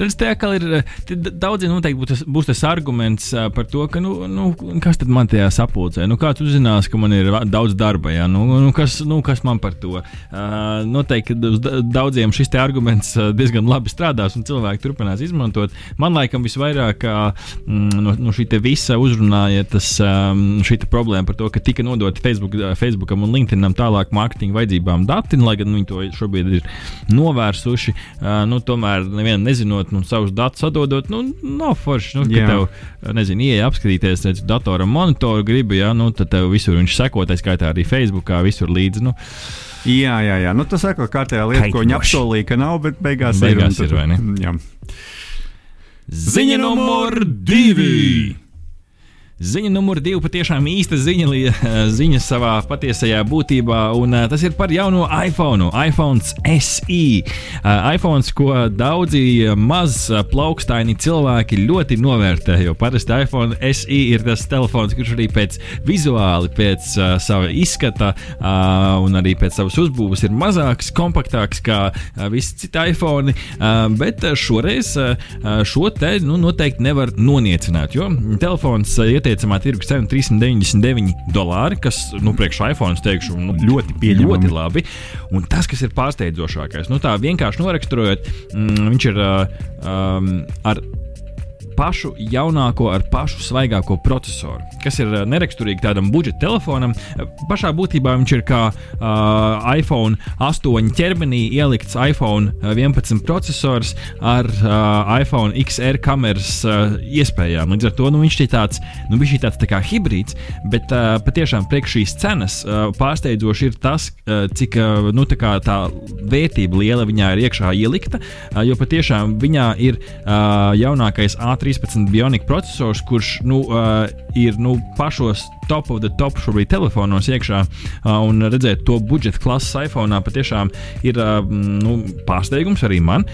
tas 0.00 0.18
tā 0.20 0.34
kā 0.38 0.54
ir. 0.58 0.68
Daudziem 1.14 1.74
noteikti 1.74 2.00
būs 2.00 2.12
tas, 2.12 2.24
būs 2.36 2.50
tas 2.50 2.64
arguments 2.68 3.30
par 3.56 3.68
to, 3.70 3.86
ka, 3.90 4.02
nu, 4.04 4.28
nu, 4.30 4.50
kas 4.84 5.00
tad 5.00 5.10
man 5.12 5.30
tajā 5.30 5.50
sapulcē? 5.54 6.08
Nu, 6.10 6.18
kāds 6.20 6.44
uzzinās, 6.44 6.88
ka 6.90 7.00
man 7.00 7.14
ir 7.16 7.30
daudz 7.50 7.76
darba, 7.78 8.12
jā, 8.14 8.28
nu, 8.30 8.44
nu, 8.62 8.72
kas, 8.76 9.00
nu, 9.06 9.20
kas 9.24 9.44
man 9.46 9.60
par 9.62 9.76
to? 9.80 10.00
Uh, 10.00 10.84
noteikti 10.88 11.36
daudziem 11.82 12.32
šis 12.34 12.50
te 12.52 12.60
arguments 12.60 12.83
arguments 12.84 13.16
eh, 13.16 13.32
diezgan 13.36 13.66
labi 13.68 13.90
strādās 13.90 14.36
un 14.36 14.44
cilvēki 14.44 14.82
turpinās 14.82 15.22
izmantot. 15.24 15.72
Man 15.98 16.14
laikam 16.14 16.44
visvairāk 16.44 17.04
mm, 17.04 18.00
no, 18.02 18.14
no 18.18 18.34
šī 18.34 18.46
visa 18.62 18.98
uzrunāja 19.00 19.64
tas, 19.68 19.88
ehm, 20.00 20.60
šī 20.64 20.84
problēma 20.90 21.26
par 21.26 21.38
to, 21.38 21.48
ka 21.50 21.62
tika 21.64 21.82
nodoti 21.82 22.22
Facebook, 22.22 22.54
eh, 22.54 22.74
Facebookam 22.78 23.24
un 23.24 23.32
LinkedInam 23.34 23.74
tālāk 23.74 24.12
mārketinga 24.14 24.58
vajadzībām 24.60 25.06
dati, 25.08 25.40
lai 25.40 25.56
gan 25.60 25.72
viņi 25.74 25.88
to 25.88 26.04
šobrīd 26.14 26.52
ir 26.60 26.68
novērsuši. 27.14 27.94
Nu, 28.48 28.60
tomēr 28.64 29.04
nevienam 29.04 29.44
nezinot, 29.46 29.90
nu, 29.94 30.02
savus 30.06 30.32
datus 30.34 30.64
atdodot, 30.66 31.08
nu, 31.12 31.22
nav 31.42 31.76
forši. 31.80 32.18
Nu, 32.18 32.24
ka 32.28 32.46
tev, 32.48 33.12
nezinu, 33.16 33.44
ieeja 33.48 33.68
apskatīties, 33.68 34.24
redz, 34.28 34.42
datoram 34.46 34.90
monitoru 34.92 35.44
gribi, 35.46 35.80
ja, 35.80 35.92
nu, 35.96 36.10
tad 36.16 36.32
tev 36.32 36.50
visur 36.52 36.78
viņš 36.78 36.96
seko, 36.96 37.26
tā 37.28 37.36
skaitā 37.40 37.70
arī 37.72 37.86
Facebookā, 37.88 38.40
visur 38.46 38.72
līdzi. 38.72 39.04
Nu, 39.04 39.14
Jā, 39.84 40.18
jā, 40.24 40.36
jā. 40.40 40.52
Nu, 40.56 40.64
tas 40.68 40.84
ir 40.86 40.94
kārtējā 40.96 41.44
lieta, 41.48 41.66
Kaitinoši. 41.66 41.74
ko 41.74 41.82
viņa 41.84 41.98
apsolīja, 41.98 42.46
ka 42.48 42.56
nav, 42.60 42.78
bet 42.86 43.02
beigās, 43.04 43.40
beigās 43.42 43.80
ir. 43.80 43.90
ir 43.90 43.98
vai 43.98 44.06
ne? 44.12 44.20
Jā. 44.40 44.54
Ziņa 46.08 46.60
numur 46.60 47.20
divi! 47.24 48.36
Ziņa 49.42 49.66
numur 49.74 49.98
divi 49.98 50.20
patiešām 50.22 50.62
īsta 50.70 50.94
ziņa, 50.94 51.26
ziņa 51.98 52.20
savā 52.22 52.52
patiesajā 52.70 53.18
būtībā, 53.26 53.78
un 53.98 54.14
uh, 54.14 54.28
tas 54.30 54.44
ir 54.46 54.52
par 54.54 54.70
jauno 54.70 55.08
iPhone, 55.10 55.72
iPhone 55.74 56.22
SE. 56.22 56.98
Uh, 57.58 57.88
iPhone, 57.90 58.22
ko 58.38 58.68
daudzi 58.70 59.50
maz 59.58 60.04
plaukstaini 60.30 60.94
cilvēki 61.02 61.58
ļoti 61.64 61.98
novērtē, 61.98 62.60
jo 62.62 62.76
parasti 62.78 63.16
iPhone 63.24 63.58
SE 63.74 63.98
ir 64.14 64.22
tas 64.22 64.44
telefons, 64.46 64.94
kurš 64.94 65.16
arī 65.16 65.26
pēc 65.34 65.58
vizuāli, 65.88 66.52
pēc 66.54 66.92
uh, 67.00 67.16
sava 67.18 67.50
izskata 67.50 68.12
uh, 68.14 69.02
un 69.02 69.18
arī 69.18 69.34
pēc 69.40 69.58
savas 69.58 69.80
uzbūves 69.82 70.22
ir 70.28 70.30
mazāks, 70.44 70.92
kompaktāks 70.94 71.58
kā 71.66 71.80
uh, 71.90 72.28
visi 72.30 72.54
citi 72.62 72.86
iPhone, 72.94 73.34
uh, 73.34 73.90
bet 73.98 74.22
šoreiz 74.38 74.94
uh, 74.94 75.18
šo 75.66 75.90
te 75.98 76.20
nu, 76.22 76.38
noteikti 76.38 76.86
nevar 76.86 77.16
noniecināt, 77.18 77.98
jo 77.98 78.12
telefons 78.38 78.94
uh, 79.02 79.24
ieteicamā 79.34 79.58
tirgus 79.62 79.90
cena 79.90 80.06
399 80.10 81.12
dolāri, 81.34 81.78
kas, 81.82 82.00
nu, 82.22 82.34
priekš 82.38 82.62
iPhone, 82.70 82.98
teikšu, 83.04 83.36
nu, 83.40 83.54
ļoti 83.58 83.96
pieņemami. 84.00 84.48
Ļoti 84.48 84.54
labi. 84.54 84.84
Un 85.34 85.46
tas, 85.50 85.68
kas 85.70 85.82
ir 85.84 85.94
pārsteidzošākais, 85.96 86.90
nu, 86.92 87.00
tā 87.02 87.14
vienkārši 87.20 87.62
noraksturojot, 87.62 88.30
mm, 88.54 88.92
viņš 88.94 89.08
ir 89.10 89.22
uh, 89.24 89.56
um, 89.82 90.30
ar 90.66 90.82
pašu 91.76 92.14
jaunāko, 92.18 92.90
ar 92.94 93.04
pašu 93.12 93.42
svaigāko 93.44 93.98
procesoru, 94.04 94.62
kas 94.84 95.00
ir 95.02 95.10
uh, 95.12 95.24
neraksturīgi 95.28 95.84
tādam 95.84 96.10
budžeta 96.14 96.46
telefonam. 96.46 96.94
Pašā 97.50 97.72
būtībā 97.76 98.14
viņš 98.18 98.34
ir 98.36 98.44
kā 98.48 98.62
uh, 98.70 99.74
iPhone 99.74 100.18
8 100.42 100.92
ķermenī 100.96 101.44
ielikts 101.54 101.96
iPhone 101.98 102.52
11 102.64 103.24
processors 103.26 103.94
ar 104.20 104.48
uh, 104.48 105.14
iPhone 105.20 105.54
XR 105.64 105.98
kameras 106.02 106.60
uh, 106.66 106.96
iespējām. 107.02 107.74
Līdz 107.74 107.90
ar 107.90 107.96
to 107.98 108.10
nu, 108.14 108.22
viņš 108.24 108.40
ir 108.44 108.50
tāds, 108.52 108.82
nu, 109.10 109.18
viņš 109.20 109.36
ir 109.36 109.44
tāds 109.46 109.60
tā 109.60 109.70
kā 109.70 109.80
hibrīds, 109.84 110.36
bet 110.72 110.92
uh, 110.94 111.16
patiešām 111.24 111.68
priekš 111.70 111.98
šīs 111.98 112.16
cenas 112.22 112.60
uh, 112.66 112.88
pārsteidzoši 112.98 113.70
ir 113.70 113.78
tas, 113.82 114.10
uh, 114.26 114.44
cik 114.54 114.78
uh, 114.80 115.10
nu, 115.14 115.26
tā, 115.28 115.56
tā 115.64 115.78
vērtība 116.30 116.82
liela 116.82 117.06
viņā 117.08 117.34
ir 117.34 117.44
iekšā 117.48 117.74
ielikta, 117.78 118.20
uh, 118.20 118.62
jo 118.66 118.76
patiešām 118.80 119.38
viņā 119.42 119.68
ir 119.82 120.00
uh, 120.00 120.74
jaunākais 120.78 121.38
A3 121.40 121.63
13 121.64 122.10
bionika 122.12 122.44
processors, 122.46 123.00
kurš 123.08 123.38
nu, 123.48 123.62
uh, 123.64 124.04
ir 124.36 124.58
nu, 124.60 124.76
pašos 124.98 125.46
top 125.68 125.90
of 125.90 126.02
the 126.04 126.10
top 126.18 126.38
šobrīd 126.42 126.70
telefonos 126.72 127.28
iekšā 127.30 127.62
un 128.04 128.44
redzēt 128.52 128.84
to 128.88 128.98
budžeta 129.00 129.40
klases 129.42 129.74
iPhone 129.86 130.16
patiešām 130.24 130.70
ir 131.06 131.18
nu, 131.50 131.96
pārsteigums 132.28 132.84
arī 132.86 133.00
man. 133.04 133.26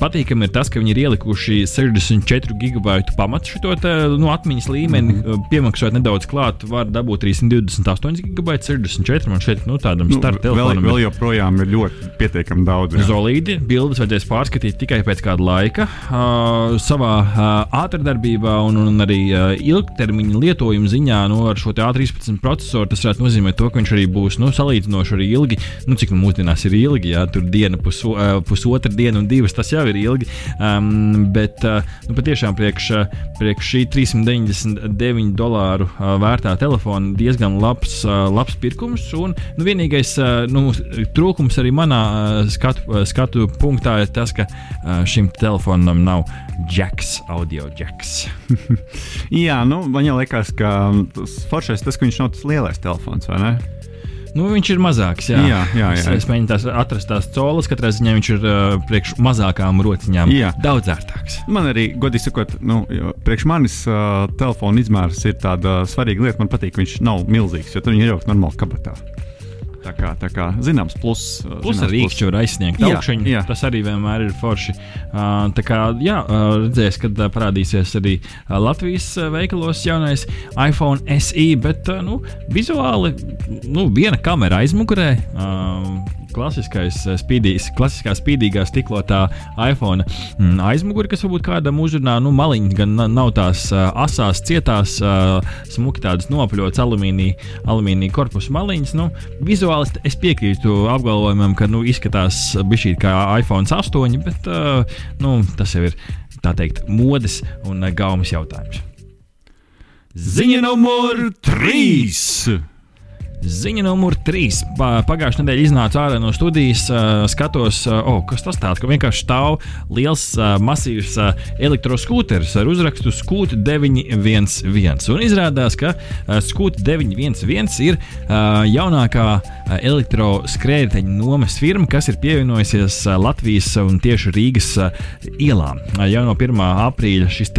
Patīkami 0.00 0.48
ir 0.48 0.54
tas, 0.54 0.70
ka 0.72 0.82
viņi 0.82 0.94
ir 0.94 1.02
ielikuši 1.06 1.62
64 1.70 2.58
gigabaitu 2.60 3.16
pamatu 3.18 3.54
šo 3.54 3.74
nu, 4.18 4.30
atmiņas 4.32 4.68
līmeni, 4.70 5.12
mm 5.12 5.22
-hmm. 5.22 5.44
piemaksājot 5.50 5.96
nedaudz 5.98 6.26
klāt, 6.30 6.64
var 6.68 6.86
dabūt 6.90 7.24
arī 7.24 7.34
128 7.34 8.22
gigabaitu, 8.22 8.66
64 8.72 9.28
man 9.30 9.40
šeit 9.40 9.66
nu, 9.66 9.78
tādam 9.78 10.08
nu, 10.08 10.18
starta 10.18 10.42
telefonam. 10.48 10.84
Vēl, 10.84 10.90
vēl 10.90 11.02
joprojām 11.06 11.60
ir 11.62 11.72
ļoti 11.74 12.10
pietiekami 12.18 12.64
daudz. 12.66 12.94
Jā. 12.94 13.06
Zolīdi, 13.08 13.58
bildes 13.58 14.00
vajadzēs 14.02 14.28
pārskatīt 14.28 14.78
tikai 14.80 15.02
pēc 15.06 15.22
kāda 15.24 15.44
laika. 15.44 15.88
Uh, 16.08 16.76
savā 16.82 17.14
uh, 17.22 17.82
ātrdarbībā 17.84 18.56
un, 18.68 18.76
un 18.76 19.04
arī 19.04 19.20
uh, 19.32 19.52
ilgtermiņa 19.58 20.42
lietojuma 20.44 20.90
ziņā 20.92 21.23
nu, 21.30 21.40
ar 21.50 21.58
šo 21.60 21.72
A13 21.74 22.38
procesoru 22.42 22.88
tas 22.90 23.02
varētu 23.04 23.24
nozīmēt 23.24 23.58
to, 23.58 23.68
ka 23.70 23.80
viņš 23.80 23.92
arī 23.96 24.06
būs 24.10 24.38
nu, 24.42 24.50
salīdzinoši 24.54 25.16
arī 25.16 25.28
ilgi. 25.36 25.58
Nu, 25.88 25.98
cik 26.00 26.14
nu 26.14 26.20
mūsdienās 26.22 26.64
ir 26.68 26.76
ilgi, 26.78 27.14
ja 27.14 27.24
tur 27.30 27.44
diena, 27.50 27.78
puso, 27.80 28.14
uh, 28.14 28.38
pusotra 28.46 28.92
diena 28.92 29.20
un 29.20 29.28
divas, 29.30 29.54
tas 29.56 29.72
jau 29.72 29.84
ir 29.90 29.98
ilgi. 30.00 30.28
Um, 30.58 31.30
bet 31.34 31.64
uh, 31.66 31.84
nu, 32.08 32.16
patiešām 32.16 32.56
priekš, 32.58 32.90
uh, 32.96 33.18
priekš 33.40 33.70
šī 33.74 33.84
399 33.94 35.34
dolāru 35.38 35.88
uh, 35.88 36.14
vērtā 36.22 36.54
telefona 36.60 37.14
diezgan 37.18 37.58
labs, 37.62 38.00
uh, 38.06 38.26
labs 38.32 38.58
pirkums. 38.62 39.06
Un, 39.18 39.36
nu, 39.58 39.66
vienīgais 39.66 40.16
uh, 40.20 40.44
nu, 40.50 40.68
trūkums 41.16 41.60
arī 41.62 41.74
manā 41.74 42.02
uh, 42.04 42.52
skatu, 42.52 42.86
uh, 42.90 43.04
skatu 43.08 43.48
punktā 43.60 44.00
ir 44.04 44.12
tas, 44.14 44.34
ka 44.36 44.48
uh, 44.48 45.02
šim 45.08 45.30
telefonam 45.40 46.04
nav 46.06 46.26
jacks, 46.70 47.16
audio 47.32 47.68
jacks. 47.78 48.24
Jā, 49.44 49.62
nu, 49.68 49.82
man 49.90 50.06
jau 50.06 50.18
liekas, 50.18 50.52
ka 50.56 50.74
tas 51.16 51.38
foršais 51.50 51.84
tas, 51.84 51.98
ka 51.98 52.06
viņš 52.06 52.20
nav 52.22 52.34
tas 52.34 52.44
lielais 52.48 52.82
telefons, 52.82 53.30
vai 53.30 53.40
ne? 53.42 53.54
Nu, 54.34 54.48
viņš 54.50 54.72
ir 54.74 54.80
mazāks. 54.82 55.28
Jā, 55.30 55.38
jā, 55.46 55.60
jā. 55.78 55.92
jā. 55.94 56.00
Es, 56.00 56.24
es 56.24 56.26
mēģinu 56.26 56.50
tās 56.50 56.64
atrast 56.66 57.06
tās 57.06 57.28
colas. 57.36 57.68
Katrā 57.70 57.92
ziņā 57.94 58.16
viņš 58.16 58.30
ir 58.34 58.46
uh, 58.50 58.74
priekš 58.90 59.14
mazākām 59.22 59.78
rociņām. 59.86 60.34
Jā. 60.34 60.50
Daudz 60.64 60.90
ērtāks. 60.90 61.38
Man 61.46 61.70
arī, 61.70 61.92
godīgi 62.02 62.26
sakot, 62.26 62.56
nu, 62.58 62.82
priekš 63.26 63.46
manis 63.46 63.78
uh, 63.86 64.26
telefona 64.40 64.82
izmērs 64.82 65.22
ir 65.30 65.38
tāda 65.38 65.84
svarīga 65.90 66.26
lieta. 66.26 66.42
Man 66.42 66.50
patīk, 66.50 66.74
ka 66.74 66.82
viņš 66.82 66.98
nav 67.06 67.28
milzīgs, 67.30 67.76
jo 67.76 67.84
tur 67.84 67.94
viņš 67.94 68.08
ir 68.08 68.16
jau 68.16 68.22
normāli 68.26 68.58
kabatā. 68.58 68.98
Tā 69.84 69.92
kā, 69.92 70.14
tā 70.16 70.30
kā 70.32 70.48
zināms, 70.64 70.96
plus, 71.00 71.22
uh, 71.44 71.58
plus 71.60 71.82
ar 71.84 71.92
rīkšķi 71.92 72.28
var 72.30 72.38
aizsniegt. 72.40 72.80
Jā, 72.80 73.02
jā. 73.28 73.42
Tas 73.48 73.64
arī 73.68 73.82
vienmēr 73.84 74.24
ir 74.28 74.32
forši. 74.40 74.72
Uh, 75.12 75.50
tā 75.56 75.64
kā, 75.66 75.80
jā, 76.04 76.22
uh, 76.24 76.56
redzēs, 76.64 76.98
kad 77.02 77.20
uh, 77.20 77.28
parādīsies 77.34 77.92
arī 78.00 78.16
uh, 78.22 78.56
Latvijas 78.64 79.10
uh, 79.20 79.28
veikalos 79.34 79.84
jaunais 79.84 80.24
iPhone 80.56 81.20
SE, 81.20 81.46
bet 81.60 81.92
nu, 82.06 82.22
vizuāli 82.54 83.12
nu, 83.68 83.88
viena 83.92 84.20
kamera 84.20 84.64
aizmugurē. 84.64 85.12
Klasiskais 86.34 86.96
eh, 87.06 87.18
spīdīgs, 87.20 87.68
klasiskā 87.78 88.14
spīdīgā 88.18 88.64
stiklotā 88.68 89.24
iPhone 89.68 90.04
mm, 90.04 90.58
aizmugure, 90.66 91.08
kas 91.10 91.22
varbūt 91.24 91.44
kādam 91.46 91.78
uzrunā, 91.84 92.16
nu, 92.24 92.32
maliņi 92.34 92.78
gan 92.78 92.96
nav 93.14 93.30
tās 93.36 93.66
uh, 93.72 93.86
asās, 94.04 94.42
cietās, 94.46 94.96
uh, 95.04 95.38
smuki 95.70 96.02
tādas 96.04 96.30
nopaļotas 96.32 96.82
alumīnija, 96.82 97.38
alumīnija 97.70 98.14
korpusa 98.14 98.54
maliņas. 98.56 98.96
Nu, 98.98 99.08
vizuāli 99.44 100.02
es 100.06 100.18
piekrītu 100.18 100.84
apgalvojumam, 100.92 101.54
ka 101.58 101.70
nu, 101.70 101.84
izskatās 101.86 102.40
bišķīt 102.58 103.00
kā 103.04 103.14
iPhone 103.38 103.70
8, 103.70 104.18
bet 104.26 104.50
nu, 105.22 105.38
tas 105.58 105.76
jau 105.76 105.86
ir 105.86 105.96
tā 106.44 106.52
teikt 106.58 106.84
modes 106.90 107.40
un 107.68 107.86
gaumas 107.96 108.34
jautājums. 108.34 108.82
Ziņa 110.14 110.60
numur 110.62 111.26
3! 111.42 112.73
Ziņa 113.44 113.82
numur 113.84 114.14
3. 114.24 114.62
Pagājušā 115.04 115.42
nedēļa 115.42 115.64
iznāca 115.66 116.00
ārā 116.00 116.18
no 116.22 116.30
studijas. 116.32 116.86
Skatos, 117.28 117.82
oh, 117.90 118.22
kas 118.28 118.44
tas 118.46 118.56
tāds, 118.60 118.80
ka 118.80 118.88
vienkārši 118.88 119.24
stāv 119.26 119.58
liels, 119.92 120.22
masīvs 120.64 121.18
elektroskūteris 121.60 122.54
ar 122.60 122.70
uzrakstu 122.72 123.12
Skūta 123.12 123.58
911. 123.60 125.10
Un 125.12 125.24
izrādās, 125.26 125.76
ka 125.76 125.92
Skūta 126.44 126.80
911 126.86 127.82
ir 127.84 127.98
jaunākā 128.72 129.26
elektroskrējēju 129.76 131.04
nomas 131.12 131.58
firma, 131.60 131.88
kas 131.90 132.08
ir 132.12 132.20
pievienojusies 132.24 133.02
Latvijas 133.20 133.68
un 133.82 134.00
tieši 134.00 134.32
Rīgas 134.38 134.70
ielām. 135.36 135.82
Jau 136.08 136.24
no 136.24 136.36
1. 136.38 136.64
aprīļa 136.88 137.28
šis 137.32 137.52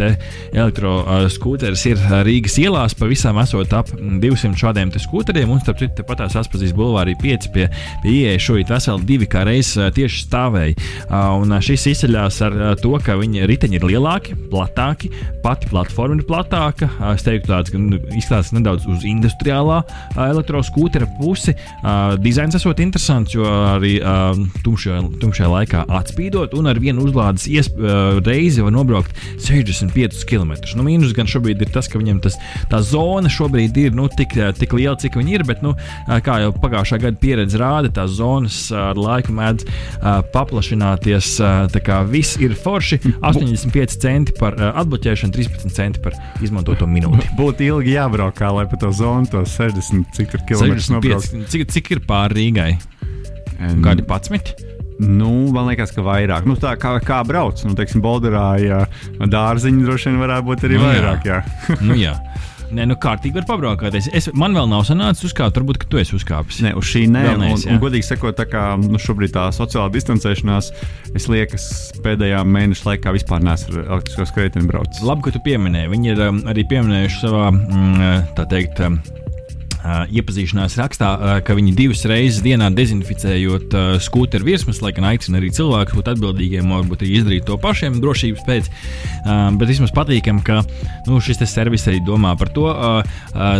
elektroskūteris 0.50 1.86
ir 1.92 2.04
Rīgas 2.26 2.58
ielās, 2.62 2.98
pavisam 2.98 3.38
esot 3.42 3.78
ap 3.78 3.94
200 3.94 4.54
šādiem 4.58 4.90
skūteriem. 5.06 5.54
Un 5.54 5.62
starp 5.76 5.92
citu, 5.92 6.04
pat 6.06 6.20
tās 6.22 6.36
atpazīs 6.40 6.72
bulvārī 6.76 7.14
5 7.20 7.50
pie, 7.52 7.68
pie 8.02 8.12
ieejas 8.12 8.44
šeit 8.46 8.70
veseli 8.70 9.06
divi 9.06 9.26
kā 9.28 9.44
reizes 9.46 9.92
tieši 9.94 10.22
stāvēja. 10.24 10.74
Un 11.36 11.52
šis 11.60 11.86
izceļas 11.92 12.40
ar 12.46 12.56
to, 12.80 12.94
ka 13.04 13.16
viņa 13.20 13.46
riteņi 13.48 13.78
ir 13.78 13.86
lielāki, 13.90 14.36
platāki, 14.50 15.10
pati 15.44 15.68
platforma 15.70 16.18
ir 16.18 16.26
platāka. 16.28 16.88
Es 17.12 17.24
teiktu, 17.26 17.50
tāds 17.52 17.74
nu, 17.76 18.00
izskatās 18.16 18.52
nedaudz 18.56 18.86
uz 18.88 19.04
industriālā 19.06 19.82
elektroskūtera 20.16 21.08
pusi. 21.20 21.56
Dizains 22.22 22.56
esot 22.56 22.80
interesants, 22.82 23.36
jo 23.36 23.44
arī 23.46 23.96
tumšajā, 24.64 25.02
tumšajā 25.22 25.52
laikā 25.52 25.84
atspīdot 26.00 26.56
un 26.56 26.70
ar 26.72 26.80
vienu 26.82 27.04
uzlādes 27.06 27.48
reizi 28.26 28.64
var 28.64 28.74
nobraukt 28.74 29.12
65 29.44 30.24
km. 30.28 30.56
Nu, 30.76 30.86
mīnus 30.86 31.14
gan 31.16 31.28
šobrīd 31.30 31.62
ir 31.62 31.72
tas, 31.74 31.90
ka 31.90 32.00
viņam 32.00 32.22
tas, 32.24 32.38
tā 32.72 32.80
zona 32.84 33.30
šobrīd 33.32 33.76
ir 33.80 33.96
nu, 33.96 34.08
tik, 34.12 34.34
tik 34.58 34.76
liela, 34.76 34.96
cik 35.00 35.18
viņi 35.18 35.38
ir, 35.38 35.46
bet 35.56 35.64
nu, 35.64 35.74
kā 36.24 36.40
jau 36.42 36.52
pagājušā 36.56 36.98
gada 37.00 37.20
pieredze 37.20 37.60
rāda, 37.60 37.90
tās 37.92 38.16
zonas 38.18 38.58
ar 38.74 38.98
laiku 38.98 39.34
mēdz 39.36 39.66
paplašināties. 40.34 41.36
Tā 41.72 41.82
kā 41.84 42.02
viss 42.08 42.38
ir 42.42 42.56
forši. 42.58 43.00
85 43.22 43.98
centi 44.02 44.36
par 44.38 44.56
atbloķēšanu, 44.72 45.34
13 45.36 45.76
centi 45.76 46.02
par 46.04 46.16
izmantoto 46.44 46.88
minūti. 46.90 47.30
Būtu 47.40 47.66
ilgi 47.66 47.96
jābrauk, 47.96 48.40
lai 48.56 48.66
pa 48.68 48.80
to 48.80 48.92
zonu 48.94 49.28
to 49.30 49.44
60 49.46 50.12
cik 50.16 50.38
km 50.46 50.76
nobraukt. 50.96 51.36
Cik, 51.52 51.68
cik 51.72 51.92
ir 51.96 52.04
pāri 52.06 52.40
Rīgai? 52.40 52.72
Um, 53.56 53.80
Kādi 53.84 54.04
11? 54.04 54.64
Nu, 54.96 55.28
man 55.52 55.66
liekas, 55.68 55.90
ka 55.92 56.00
vairāk. 56.04 56.46
Nu, 56.48 56.56
tā 56.56 56.72
kā, 56.80 56.94
kā 57.04 57.20
brauc, 57.28 57.60
nu, 57.68 57.74
teiksim, 57.76 58.00
Bolderā, 58.04 58.46
ja 58.62 58.78
dārziņi 59.20 59.84
droši 59.84 60.08
vien 60.08 60.22
varētu 60.22 60.48
būt 60.48 60.64
arī 60.68 60.78
nu, 60.80 60.86
vairāk. 60.86 61.28
Jā. 61.28 61.42
Jā. 61.44 61.80
nu, 61.84 61.98
jā. 62.00 62.14
Nē, 62.74 62.86
nu 62.90 62.96
kārtīgi 62.98 63.38
var 63.38 63.46
pabraukāties. 63.46 64.08
Es, 64.16 64.26
man 64.34 64.56
vēl 64.56 64.66
nav 64.70 64.82
sanācis 64.88 65.28
uzkāpt, 65.28 65.58
varbūt 65.60 65.86
tu 65.90 66.00
esi 66.00 66.16
uzkāpis. 66.18 66.58
Nē, 66.64 66.72
uz 66.78 66.88
šī 66.90 67.04
nē, 67.12 67.22
neesi, 67.38 67.68
un, 67.68 67.76
un, 67.76 67.82
godīgi 67.84 68.08
sakot, 68.08 68.34
tā 68.38 68.48
kā 68.50 68.64
nu, 68.80 68.98
šobrīd 69.02 69.34
tā 69.36 69.46
sociālā 69.54 69.86
distancēšanās, 69.94 70.72
es 71.16 71.28
liekas, 71.30 71.68
pēdējā 72.04 72.42
mēneša 72.56 72.88
laikā 72.90 73.14
vispār 73.14 73.44
neesmu 73.46 73.76
ar 73.76 73.92
elektrisko 73.96 74.26
skrejteni 74.32 74.70
braucis. 74.70 75.04
Labi, 75.06 75.28
ka 75.28 75.36
tu 75.36 75.44
pieminēji. 75.46 75.92
Viņi 75.94 76.12
ir 76.14 76.24
um, 76.26 76.42
arī 76.50 76.66
pieminējuši 76.72 77.22
savā, 77.22 77.52
mm, 77.54 78.34
tā 78.38 78.48
teikt, 78.50 78.82
um, 78.86 78.98
iepazīšanās 79.86 80.76
rakstā, 80.80 81.10
ka 81.46 81.56
viņi 81.56 81.74
divas 81.76 82.04
reizes 82.08 82.42
dienā 82.44 82.68
dezinficējot 82.74 83.74
skūteru 84.02 84.46
virsmas, 84.46 84.80
lai 84.84 84.92
gan 84.96 85.08
aicina 85.12 85.40
arī 85.40 85.50
cilvēkus 85.54 85.96
būt 85.96 86.10
atbildīgiem, 86.14 86.72
varbūt 86.74 87.04
arī 87.04 87.12
izdarīt 87.20 87.46
to 87.48 87.58
pašiem 87.60 88.00
drošības 88.02 88.44
pēc. 88.46 88.70
Bet 89.60 89.70
vismaz 89.70 89.92
patīkam, 89.94 90.40
ka 90.46 90.62
nu, 91.06 91.20
šis 91.22 91.42
servis 91.46 91.86
arī 91.90 92.00
domā 92.04 92.34
par 92.38 92.50
to. 92.54 92.66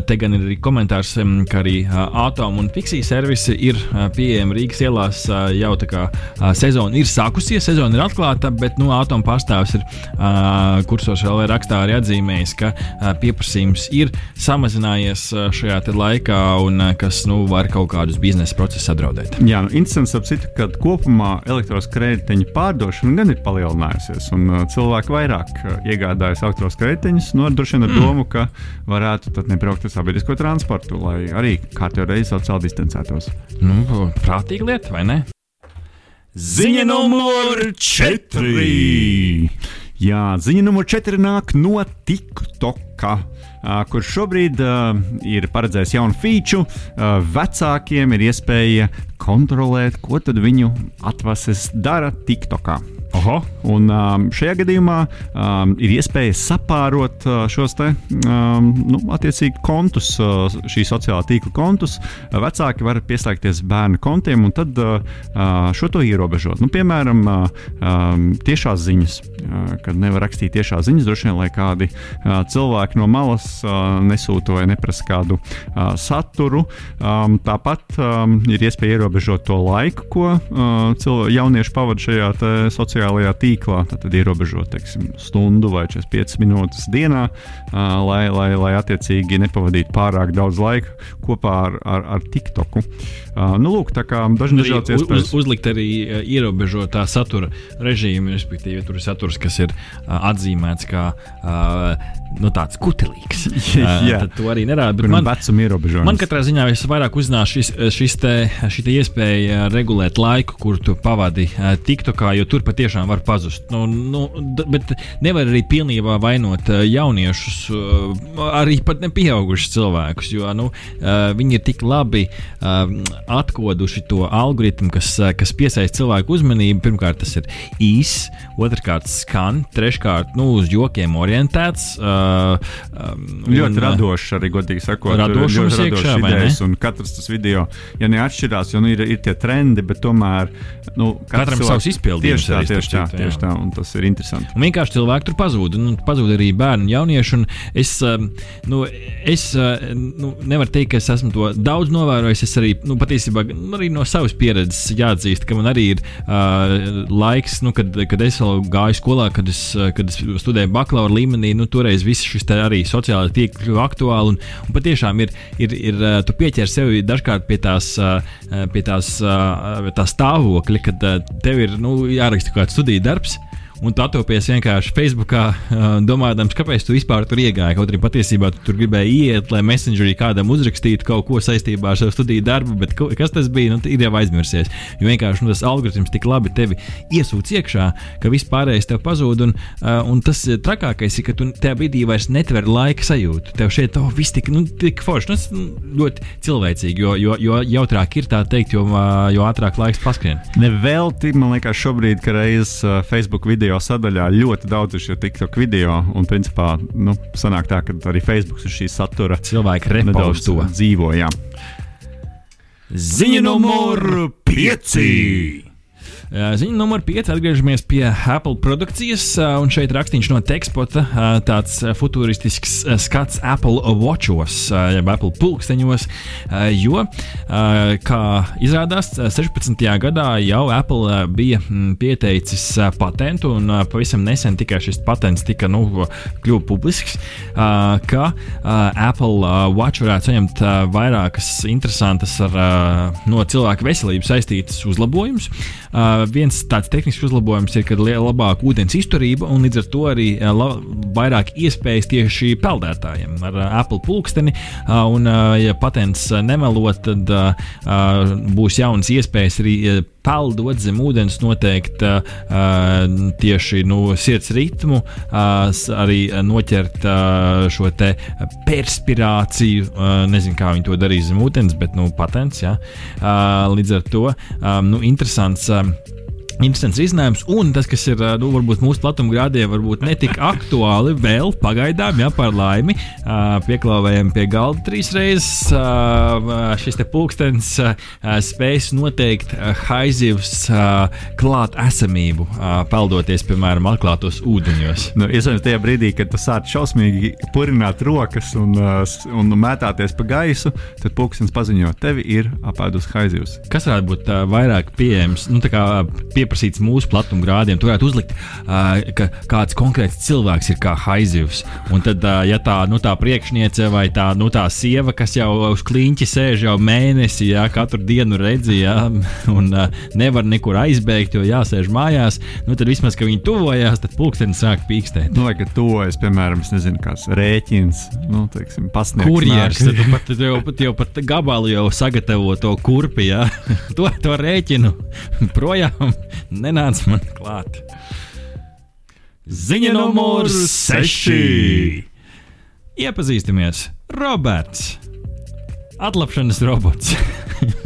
Te 0.08 0.18
gan 0.20 0.36
ir 0.36 0.46
arī 0.48 0.58
komentārs, 0.62 1.14
ka 1.50 1.60
arī 1.62 1.76
atomu 1.92 2.64
un 2.64 2.70
fiksiju 2.74 3.06
servisi 3.06 3.56
ir 3.68 3.78
pieejami 4.16 4.56
Rīgas 4.56 4.82
ielās 4.86 5.24
jau 5.56 5.72
tā 5.78 5.90
kā 5.90 6.06
sezona 6.58 6.98
ir 6.98 7.08
sākusies, 7.10 7.64
sezona 7.70 7.98
ir 7.98 8.04
atklāta, 8.06 8.50
bet 8.50 8.80
nu, 8.80 8.90
atomu 8.96 9.26
pārstāvis 9.26 9.76
ir 9.78 9.86
kursos 10.90 11.24
vēl 11.26 11.46
rakstā 11.50 11.84
arī 11.84 11.98
atzīmējis, 12.00 12.56
ka 12.58 12.72
pieprasījums 13.22 13.88
ir 13.94 14.12
samazinājies 14.34 15.28
šajā 15.56 15.82
laikā 15.86 16.15
laikā, 16.16 16.40
un 16.64 16.80
eh, 16.80 16.94
kas 16.98 17.24
nu, 17.28 17.44
var 17.48 17.68
kaut 17.72 17.90
kādus 17.92 18.18
biznesa 18.20 18.56
procesus 18.56 18.88
apdraudēt. 18.92 19.36
Jā, 19.44 19.62
nu, 19.64 19.72
interesants 19.76 20.14
apsitu, 20.16 20.48
ka 20.56 20.68
kopumā 20.80 21.40
elektroskrediteņu 21.46 22.48
pārdošana 22.56 23.16
gan 23.18 23.32
ir 23.32 23.42
palielinājusies, 23.44 24.30
un 24.36 24.48
uh, 24.50 24.64
cilvēki 24.72 25.12
vairāk 25.12 25.52
uh, 25.62 25.78
iegādājas 25.86 26.44
elektroskrediteņus, 26.46 27.32
nu, 27.36 27.48
droši 27.52 27.76
vien 27.76 27.88
ar 27.88 27.92
mm. 27.92 28.02
domu, 28.02 28.26
ka 28.32 28.48
varētu 28.88 29.34
tad 29.36 29.50
nebraukt 29.52 29.86
ar 29.86 29.92
sabiedrisko 29.92 30.36
transportu, 30.38 30.98
lai 31.02 31.18
arī 31.36 31.56
kārtībā 31.76 32.08
reizi 32.10 32.32
sociāli 32.32 32.68
distancētos. 32.68 33.30
Nu, 33.60 34.10
prātīga 34.22 34.72
lieta, 34.72 34.94
vai 34.96 35.06
ne? 35.08 35.22
Ziņa 36.36 36.84
numur 36.88 37.70
4! 37.80 39.85
Jā, 40.02 40.34
ziņa 40.36 40.62
numur 40.66 40.84
4 40.84 41.16
nāk 41.20 41.54
no 41.56 41.80
TikTok 42.08 43.04
kur 43.90 44.04
šobrīd 44.04 44.60
ir 45.26 45.48
paredzējis 45.52 45.96
jaunu 45.96 46.16
feature. 46.20 46.66
Vecākiem 47.36 48.14
ir 48.16 48.26
iespēja 48.28 48.90
kontrolēt, 49.22 50.00
ko 50.04 50.20
viņu 50.20 50.72
atvases 51.06 51.70
dara 51.74 52.12
TikTokā. 52.12 52.95
Oho, 53.16 53.36
un 53.72 53.86
um, 53.88 54.24
šajā 54.34 54.56
gadījumā 54.58 54.96
um, 55.32 55.72
ir 55.80 55.94
iespēja 55.96 56.34
sapārot 56.36 57.24
uh, 57.24 57.44
šos 57.50 57.76
te, 57.78 57.88
um, 58.26 58.66
nu, 58.92 59.00
attiecīgi 59.14 59.62
kontus, 59.64 60.10
uh, 60.20 60.52
šī 60.68 60.84
sociālā 60.84 61.22
tīkla 61.28 61.52
kontus. 61.56 61.96
Uh, 61.96 62.40
vecāki 62.44 62.84
var 62.84 63.00
pieslēgties 63.06 63.62
bērnu 63.66 64.00
kontiem 64.04 64.44
un 64.44 64.52
tad 64.56 64.76
uh, 64.82 64.98
uh, 65.32 65.70
šo 65.76 65.88
to 65.94 66.02
ierobežot. 66.04 66.60
Nu, 66.60 66.68
piemēram, 66.72 67.22
uh, 67.24 67.62
um, 67.80 68.26
tiešās 68.44 68.84
ziņas, 68.84 69.16
uh, 69.22 69.64
kad 69.86 69.96
nevar 70.02 70.26
rakstīt 70.26 70.52
tiešās 70.58 70.84
ziņas, 70.90 71.08
droši 71.08 71.30
vien, 71.30 71.38
lai 71.40 71.48
kādi 71.54 71.88
uh, 71.88 72.42
cilvēki 72.52 73.00
no 73.00 73.08
malas 73.10 73.48
uh, 73.64 73.96
nesūta 74.04 74.58
vai 74.58 74.66
neprasa 74.68 75.08
kādu 75.08 75.40
uh, 75.40 75.94
saturu. 76.00 76.66
Um, 77.00 77.40
tāpat 77.46 77.96
um, 77.96 78.38
ir 78.50 78.68
iespēja 78.68 79.00
ierobežot 79.00 79.46
to 79.48 79.56
laiku, 79.62 80.04
ko 80.12 80.36
uh, 80.36 81.08
jaunieši 81.32 81.72
pavada 81.72 82.02
šajā 82.02 82.30
sociālajā 82.74 83.05
tīklā. 83.12 83.84
Tad 83.90 84.14
ierobežot 84.14 84.70
teiksim, 84.72 85.12
stundu 85.20 85.70
vai 85.72 85.86
45 85.90 86.40
minūtes 86.42 86.88
dienā, 86.92 87.28
lai, 87.72 88.24
lai, 88.32 88.50
lai 88.56 88.74
attiecīgi 88.78 89.40
nepavadītu 89.46 89.94
pārāk 89.94 90.34
daudz 90.36 90.60
laika 90.62 90.94
kopā 91.24 91.54
ar, 91.66 91.78
ar, 91.84 92.04
ar 92.16 92.26
TikToku. 92.32 92.82
Nu, 93.36 93.72
lūk, 93.74 93.92
tā 93.92 94.06
kā 94.08 94.22
dažni 94.38 94.62
dažādas 94.62 94.96
iespējas. 94.96 95.28
Uz, 95.28 95.34
uzlikt 95.42 95.66
arī 95.68 95.86
ierobežotā 96.24 97.04
satura 97.10 97.50
režīmu, 97.82 98.32
respektīvi, 98.32 98.84
tur 98.86 98.96
ir 98.96 99.04
saturs, 99.04 99.36
kas 99.40 99.60
ir 99.60 99.74
atzīmēts 100.06 100.88
kā 100.88 101.10
nu, 102.40 102.50
tāds 102.54 102.78
kutelīgs. 102.80 103.46
Jā, 104.08 104.22
to 104.32 104.48
arī 104.52 104.64
nerāda. 104.68 105.04
Man. 105.10 105.26
Man 106.08 106.20
katrā 106.20 106.40
ziņā 106.46 106.64
visvairāk 106.70 107.18
uznāca 107.20 107.50
šis, 107.52 107.72
šis 107.92 108.16
te, 108.22 108.32
šī 108.72 108.86
te 108.86 108.96
iespēja 108.96 109.66
regulēt 109.72 110.20
laiku, 110.20 110.56
kur 110.60 110.80
tu 110.80 110.96
pavadi 110.96 111.48
TikTokā, 111.86 112.32
jo 112.40 112.48
tur 112.48 112.64
patiešām 112.66 112.95
var 113.04 113.20
pazust. 113.26 113.68
Nu, 113.70 113.84
nu, 113.86 114.24
bet 114.72 114.94
nevar 115.24 115.44
arī 115.50 115.60
pilnībā 115.68 116.16
vainot 116.22 116.70
jauniešus, 116.70 117.58
arī 118.56 118.78
pat 118.86 119.04
nepieaugušus 119.04 119.74
cilvēkus, 119.76 120.32
jo 120.32 120.52
nu, 120.56 120.70
viņi 121.02 121.58
ir 121.58 121.64
tik 121.66 121.84
labi 121.84 122.26
atkoduši 122.62 124.06
to 124.08 124.24
algoritmu, 124.24 124.88
kas, 124.94 125.12
kas 125.36 125.52
piesaista 125.56 126.00
cilvēku 126.00 126.38
uzmanību. 126.38 126.80
Pirmkārt, 126.86 127.20
tas 127.20 127.36
ir 127.40 127.48
īss, 127.82 128.30
otrkārt, 128.56 129.08
skan, 129.10 129.64
treškārt, 129.74 130.36
nu, 130.38 130.52
uz 130.60 130.70
jokiem 130.72 131.16
orientēts. 131.18 131.96
Ļoti 132.00 133.82
radošs, 133.82 134.32
arī 134.38 134.52
godīgi 134.54 134.84
sakot, 134.84 135.16
radošs 135.18 135.80
iekšā, 135.86 136.16
idejas, 136.22 136.60
un 136.64 136.76
katrs 136.80 137.16
tas 137.18 137.28
video, 137.32 137.66
ja 138.00 138.10
neatšķirās, 138.12 138.72
jo 138.74 138.82
nu, 138.84 138.92
ir, 138.94 139.02
ir 139.04 139.20
tie 139.24 139.34
trendi, 139.38 139.82
bet 139.86 140.00
tomēr 140.04 140.52
nu, 140.96 141.12
katram 141.30 141.60
ir 141.60 141.68
savs 141.68 141.88
izpildījums. 141.90 142.46
Tieši 142.46 142.52
tā, 142.52 142.60
tieši 142.76 142.92
tā, 142.92 143.04
tieši 143.12 143.40
tā, 143.42 143.52
un 143.56 143.70
tas 143.74 143.92
ir 143.96 144.06
interesanti. 144.08 144.52
Un 144.56 144.64
vienkārši 144.66 144.96
cilvēki 144.96 145.28
tur 145.28 145.36
pazūd, 145.38 145.76
un 145.80 145.96
pazūd 146.06 146.34
arī 146.36 146.50
bērni 146.56 146.86
un 146.86 146.92
jaunieši. 146.92 147.38
Un 147.38 147.44
es, 147.76 147.92
nu, 148.70 148.82
es 149.26 149.46
nu, 149.56 150.32
nevaru 150.48 150.72
teikt, 150.74 150.92
ka 150.94 151.00
es 151.00 151.08
esmu 151.16 151.32
to 151.34 151.50
daudz 151.56 151.92
novērojis. 151.94 152.44
Es 152.46 152.56
arī 152.60 152.74
nu, 152.86 152.98
patiesībā 153.00 153.46
arī 153.78 153.90
no 153.94 154.04
savas 154.08 154.36
pieredzes 154.36 154.92
jāatzīst, 154.98 155.46
ka 155.48 155.58
man 155.58 155.70
arī 155.72 155.88
ir 155.94 156.02
uh, 156.26 157.06
laiks, 157.10 157.60
nu, 157.66 157.72
kad, 157.76 157.96
kad 158.10 158.24
es 158.26 158.40
vēl 158.42 158.64
gāju 158.72 159.00
skolā, 159.00 159.30
kad 159.34 159.48
es, 159.52 159.62
kad 159.96 160.12
es 160.12 160.20
studēju 160.42 160.72
bakalaura 160.74 161.16
līmenī. 161.16 161.54
Nu, 161.56 161.68
toreiz 161.70 162.04
viss 162.06 162.26
šis 162.26 162.46
arī 162.56 162.82
sociālais 162.88 163.34
tīkls 163.36 163.62
kļuva 163.62 163.86
aktuāli. 163.86 164.34
Un, 164.34 164.40
un 164.66 164.76
patiešām 164.76 165.24
ir, 165.24 165.34
ir, 165.62 165.76
ir 165.92 166.04
tu 166.26 166.36
pieķer 166.36 166.70
sevi 166.70 167.04
dažkārt 167.06 167.46
pie 167.48 167.58
tās, 167.62 167.94
pie 168.72 168.84
tās, 168.86 169.12
tā 169.96 170.06
stāvokļa, 170.12 170.82
kad 170.84 171.06
tev 171.44 171.62
ir 171.64 171.76
nu, 171.80 171.98
jāraksta 172.10 172.52
kaut 172.52 172.65
kāds 172.65 172.65
studiju 172.70 173.00
darbs 173.00 173.38
un 173.84 173.92
tu 173.92 174.02
atopies 174.04 174.48
vienkārši 174.50 174.92
Facebookā, 174.96 175.42
domājot, 176.06 176.54
kāpēc 176.56 176.86
tu 176.86 176.94
vispār 176.94 177.26
tur 177.28 177.40
iegāji. 177.42 177.76
Kaut 177.78 177.90
arī 177.90 178.00
patiesībā 178.02 178.50
tu 178.54 178.62
tur 178.66 178.78
gribēji 178.78 179.16
iet, 179.26 179.52
lai 179.52 179.62
Messengerī 179.66 180.14
kādam 180.18 180.50
uzrakstītu 180.54 181.06
kaut 181.06 181.26
ko 181.28 181.40
saistībā 181.42 181.92
ar 181.92 182.00
savu 182.00 182.14
studiju 182.14 182.44
darbu, 182.46 182.76
bet 182.80 182.94
kas 182.96 183.34
tas 183.34 183.50
bija, 183.52 183.74
nu, 183.74 183.80
ir 183.90 184.06
jau 184.06 184.12
aizmirsies. 184.20 184.70
Jo 185.00 185.10
vienkārši 185.10 185.44
nu, 185.44 185.52
tas 185.52 185.64
algoritms 185.66 186.12
tik 186.14 186.28
labi 186.28 186.52
tevi 186.56 186.78
iesūc 187.14 187.52
iekšā, 187.58 187.88
ka 188.22 188.32
viss 188.32 188.48
pārējais 188.48 188.88
tev 188.90 189.02
pazūd. 189.04 189.44
Un, 189.46 189.54
un 189.82 190.22
tas 190.24 190.42
trakākais 190.66 191.20
ir, 191.20 191.26
ka 191.28 191.36
tu 191.36 191.50
tajā 191.56 191.76
brīdī 191.80 192.06
vairs 192.08 192.30
netver 192.32 192.68
laika 192.70 193.04
sajūtu. 193.06 193.56
Tev 193.58 193.72
šeit 193.74 193.98
oh, 194.00 194.08
viss 194.16 194.34
tik, 194.36 194.50
nu, 194.54 194.64
tik 194.66 195.04
forši, 195.04 195.36
nu, 195.52 195.66
ļoti 196.00 196.30
cilvēcīgi, 196.46 197.04
jo, 197.04 197.16
jo, 197.20 197.36
jo 197.42 197.60
jautrāk 197.76 198.20
ir 198.20 198.30
tā 198.30 198.42
teikt, 198.48 198.76
jo, 198.76 198.86
jo 199.34 199.46
ātrāk 199.48 199.80
laiks 199.80 200.00
paskrien. 200.02 200.40
Nevelti, 200.60 201.34
man 201.36 201.56
liekas, 201.56 201.78
šobrīd, 201.82 202.22
ka 202.24 202.34
reizes 202.36 202.78
Facebook 203.10 203.48
video 203.48 203.65
video 203.66 203.80
sadaļā 203.82 204.28
ļoti 204.30 204.68
daudz 204.70 204.94
ir 204.94 205.02
šie 205.02 205.16
TikTok 205.18 205.58
video. 205.58 205.98
Un, 206.14 206.26
principā, 206.28 206.76
nu, 206.94 207.16
sanāk 207.34 207.66
tā, 207.70 207.82
ka 207.82 207.96
arī 208.12 208.22
Facebook 208.22 208.62
ir 208.62 208.70
šī 208.70 208.86
satura. 208.90 209.40
Cilvēki 209.42 209.90
repaus 209.90 210.44
to 210.46 210.60
dzīvo. 210.62 211.10
Jā. 211.18 211.30
Ziņa 212.94 213.42
numur 213.42 214.30
5. 214.46 215.65
Ziņa 216.26 216.74
numur 216.74 217.04
5. 217.06 217.28
Atgriežamies 217.30 217.84
pie 217.86 218.02
Apple 218.10 218.56
produkcijas. 218.58 219.22
Un 219.62 219.70
šeit 219.70 219.92
rakstīns 219.94 220.26
no 220.32 220.40
tekstpota 220.42 221.04
tāds 221.46 221.76
futuristisks 221.94 222.80
skats 223.04 223.38
Apple 223.46 223.78
Watchos, 224.00 224.56
jeb 224.96 225.06
Apple 225.12 225.30
pulksteņos. 225.38 226.08
Jo, 226.80 227.04
kā 228.08 228.20
izrādās, 228.58 229.12
16. 229.14 229.78
gadā 230.02 230.26
jau 230.42 230.64
Apple 230.74 231.20
bija 231.30 231.60
pieteicis 232.00 232.64
patentu, 232.98 233.54
un 233.60 233.70
pavisam 233.86 234.26
nesen 234.26 234.58
tikai 234.58 234.82
šis 234.82 234.98
patents 235.06 235.46
tika 235.46 235.70
nu, 235.70 236.08
kļuva 236.42 236.66
publisks, 236.66 237.20
ka 237.54 238.32
Apple 238.66 239.54
Watch 239.78 240.02
varētu 240.02 240.32
saņemt 240.32 240.66
vairākas 240.90 241.54
interesantas 241.70 242.34
ar 242.42 242.58
no 243.30 243.46
cilvēka 243.46 243.86
veselību 243.86 244.26
saistītas 244.26 244.82
uzlabojumus. 244.90 245.52
Uh, 245.96 246.26
viens 246.28 246.58
tāds 246.68 246.90
tehnisks 246.92 247.24
uzlabojums 247.24 247.72
ir, 247.78 247.84
ka 247.88 247.96
ir 247.96 248.18
labāka 248.20 248.66
ūdens 248.68 248.92
izturība 248.98 249.48
un 249.48 249.64
līdz 249.64 249.80
ar 249.80 249.86
to 249.94 250.02
arī 250.10 250.26
uh, 250.36 250.50
la, 250.52 250.66
vairāk 251.16 251.54
iespējas 251.56 252.10
tieši 252.10 252.50
peldētājiem 252.60 253.38
ar 253.48 253.56
uh, 253.56 253.70
Apple 253.80 254.02
pulksteni. 254.04 254.52
Uh, 254.84 255.06
un, 255.16 255.24
uh, 255.30 255.54
ja 255.56 255.72
patents 255.80 256.28
nemelot, 256.44 257.00
tad 257.06 257.32
uh, 257.32 258.36
būs 258.58 258.82
jaunas 258.82 259.08
iespējas 259.14 259.62
arī. 259.64 259.78
Uh, 259.94 260.04
peldot 260.26 260.80
zem 260.82 260.98
ūdens, 261.02 261.38
noteikt 261.42 262.02
uh, 262.06 262.20
tieši 263.40 263.84
nu, 263.88 264.00
sirds 264.18 264.50
ritmu, 264.56 265.00
uh, 265.00 265.70
arī 265.96 266.20
noķert 266.46 267.06
šo 267.72 267.92
perspirāciju. 268.66 269.86
Uh, 269.94 270.24
nezinu, 270.30 270.58
kā 270.58 270.74
viņi 270.74 270.88
to 270.88 270.98
darīs 271.00 271.30
zem 271.30 271.40
ūdens, 271.44 271.76
bet 271.78 271.96
nu, 271.98 272.10
patents. 272.16 272.62
Ja? 272.64 272.76
Līdz 273.72 273.96
ar 273.98 274.04
to 274.10 274.28
nu, 274.86 275.00
interesants. 275.06 275.70
Interesants 276.56 276.96
risinājums, 276.96 277.42
un 277.52 277.68
tas, 277.76 277.84
kas 277.88 278.06
ir 278.08 278.20
nu, 278.40 278.48
mūsu 278.64 279.02
platumgrādiem, 279.02 279.68
varbūt 279.68 280.04
ne 280.06 280.14
tik 280.16 280.38
aktuāli 280.40 281.12
vēl 281.20 281.52
pagaidām, 281.60 282.16
ja 282.22 282.30
par 282.32 282.54
laimi 282.56 282.96
pieklāvējam 283.66 284.30
pie 284.32 284.46
galda 284.48 284.80
trīs 284.86 285.10
reizes. 285.12 285.68
Šis 286.80 286.96
te 286.96 287.04
pulkstenis 287.12 287.68
spējas 288.48 288.88
noteikt 288.96 289.52
haizivs 289.84 290.66
klāt 291.36 291.76
esamību, 291.82 292.48
peldoties, 292.92 293.44
piemēram, 293.50 293.90
atklātos 293.92 294.40
ūdeņos. 294.46 295.10
Nu, 295.20 295.28
Iespējams, 295.28 295.64
tajā 295.66 295.82
brīdī, 295.82 296.14
kad 296.16 296.32
tu 296.32 296.40
sāc 296.40 296.72
šausmīgi 296.72 297.34
purināt 297.52 298.00
rokas 298.06 298.54
un, 298.56 298.72
un 298.76 299.54
mētāties 299.60 300.16
pa 300.16 300.28
gaisu, 300.32 300.72
tad 301.02 301.12
pulkstenis 301.18 301.52
paziņo, 301.52 301.92
tevi 302.00 302.24
ir 302.38 302.48
apēdus 302.64 303.10
haizivs. 303.12 303.58
Kas 303.72 303.90
varētu 303.90 304.10
būt 304.14 304.34
vairāk 304.52 304.94
pieejams? 304.96 305.50
Nu, 305.52 305.60
pie 306.32 306.45
pieprasīts 306.46 306.82
mūsu 306.82 307.10
platumgrādiem. 307.10 307.80
Tur 307.80 307.90
varētu 307.90 308.08
uzlikt, 308.08 308.32
uh, 308.66 309.02
ka 309.16 309.28
kāds 309.50 309.76
konkrēts 309.76 310.22
cilvēks 310.26 310.70
ir 310.72 310.80
kā 310.82 310.94
haizivs. 311.06 311.64
Un 311.94 312.04
tad, 312.04 312.22
uh, 312.24 312.44
ja 312.46 312.60
tā, 312.62 312.78
nu, 312.90 313.00
tā 313.02 313.12
priekšniece 313.18 313.90
vai 313.92 314.06
tā, 314.14 314.30
nu, 314.38 314.48
tā 314.54 314.66
sieva, 314.72 315.14
kas 315.16 315.36
jau 315.36 315.50
uz 315.72 315.82
kliņķa 315.86 316.28
sēž 316.30 316.66
jau 316.68 316.76
mēnesi, 316.78 317.50
jā, 317.52 317.66
katru 317.72 318.00
dienu 318.06 318.38
redzīja, 318.40 318.94
un 319.52 319.70
uh, 319.74 319.90
nevar 320.18 320.46
nekur 320.46 320.78
aizbēgt, 320.86 321.36
jo 321.36 321.44
jāsēž 321.46 321.90
mājās, 321.92 322.38
nu, 322.68 322.78
tad 322.78 322.86
vismaz, 322.90 323.18
ka 323.18 323.28
viņi 323.28 323.42
tuvojās, 323.46 324.00
tad 324.02 324.16
pulkstenis 324.18 324.62
sāk 324.62 324.86
pīkstēt. 324.90 325.32
Nu, 325.36 325.46
vai 325.48 325.56
ka 325.58 325.68
tuvojas, 325.76 326.18
piemēram, 326.22 326.62
nezinu, 326.72 327.00
kāds 327.02 327.26
rēķins, 327.36 328.04
nu, 328.30 328.46
teiksim, 328.52 328.90
pasniegs. 328.94 329.30
Kurjers, 329.30 329.82
tad 329.82 330.02
pat, 330.12 330.32
jau, 330.38 330.60
pat, 330.66 330.84
jau 330.86 330.94
pat 330.96 331.20
gabalu 331.26 331.72
jau 331.72 331.86
sagatavo 331.94 332.54
to 332.60 332.74
kurpi, 332.86 333.30
jā, 333.30 333.46
to, 333.98 334.08
to 334.22 334.38
rēķinu 334.40 334.92
projām 335.56 336.14
nenāc 336.50 337.02
man 337.10 337.22
klāt. 337.36 337.80
Ziņa 339.46 339.92
numur 339.94 340.48
6. 340.50 341.30
Iepazīstamies, 342.96 343.88
Roberts. 344.16 344.96
Atlapšanas 346.02 346.60
robots. 346.66 347.14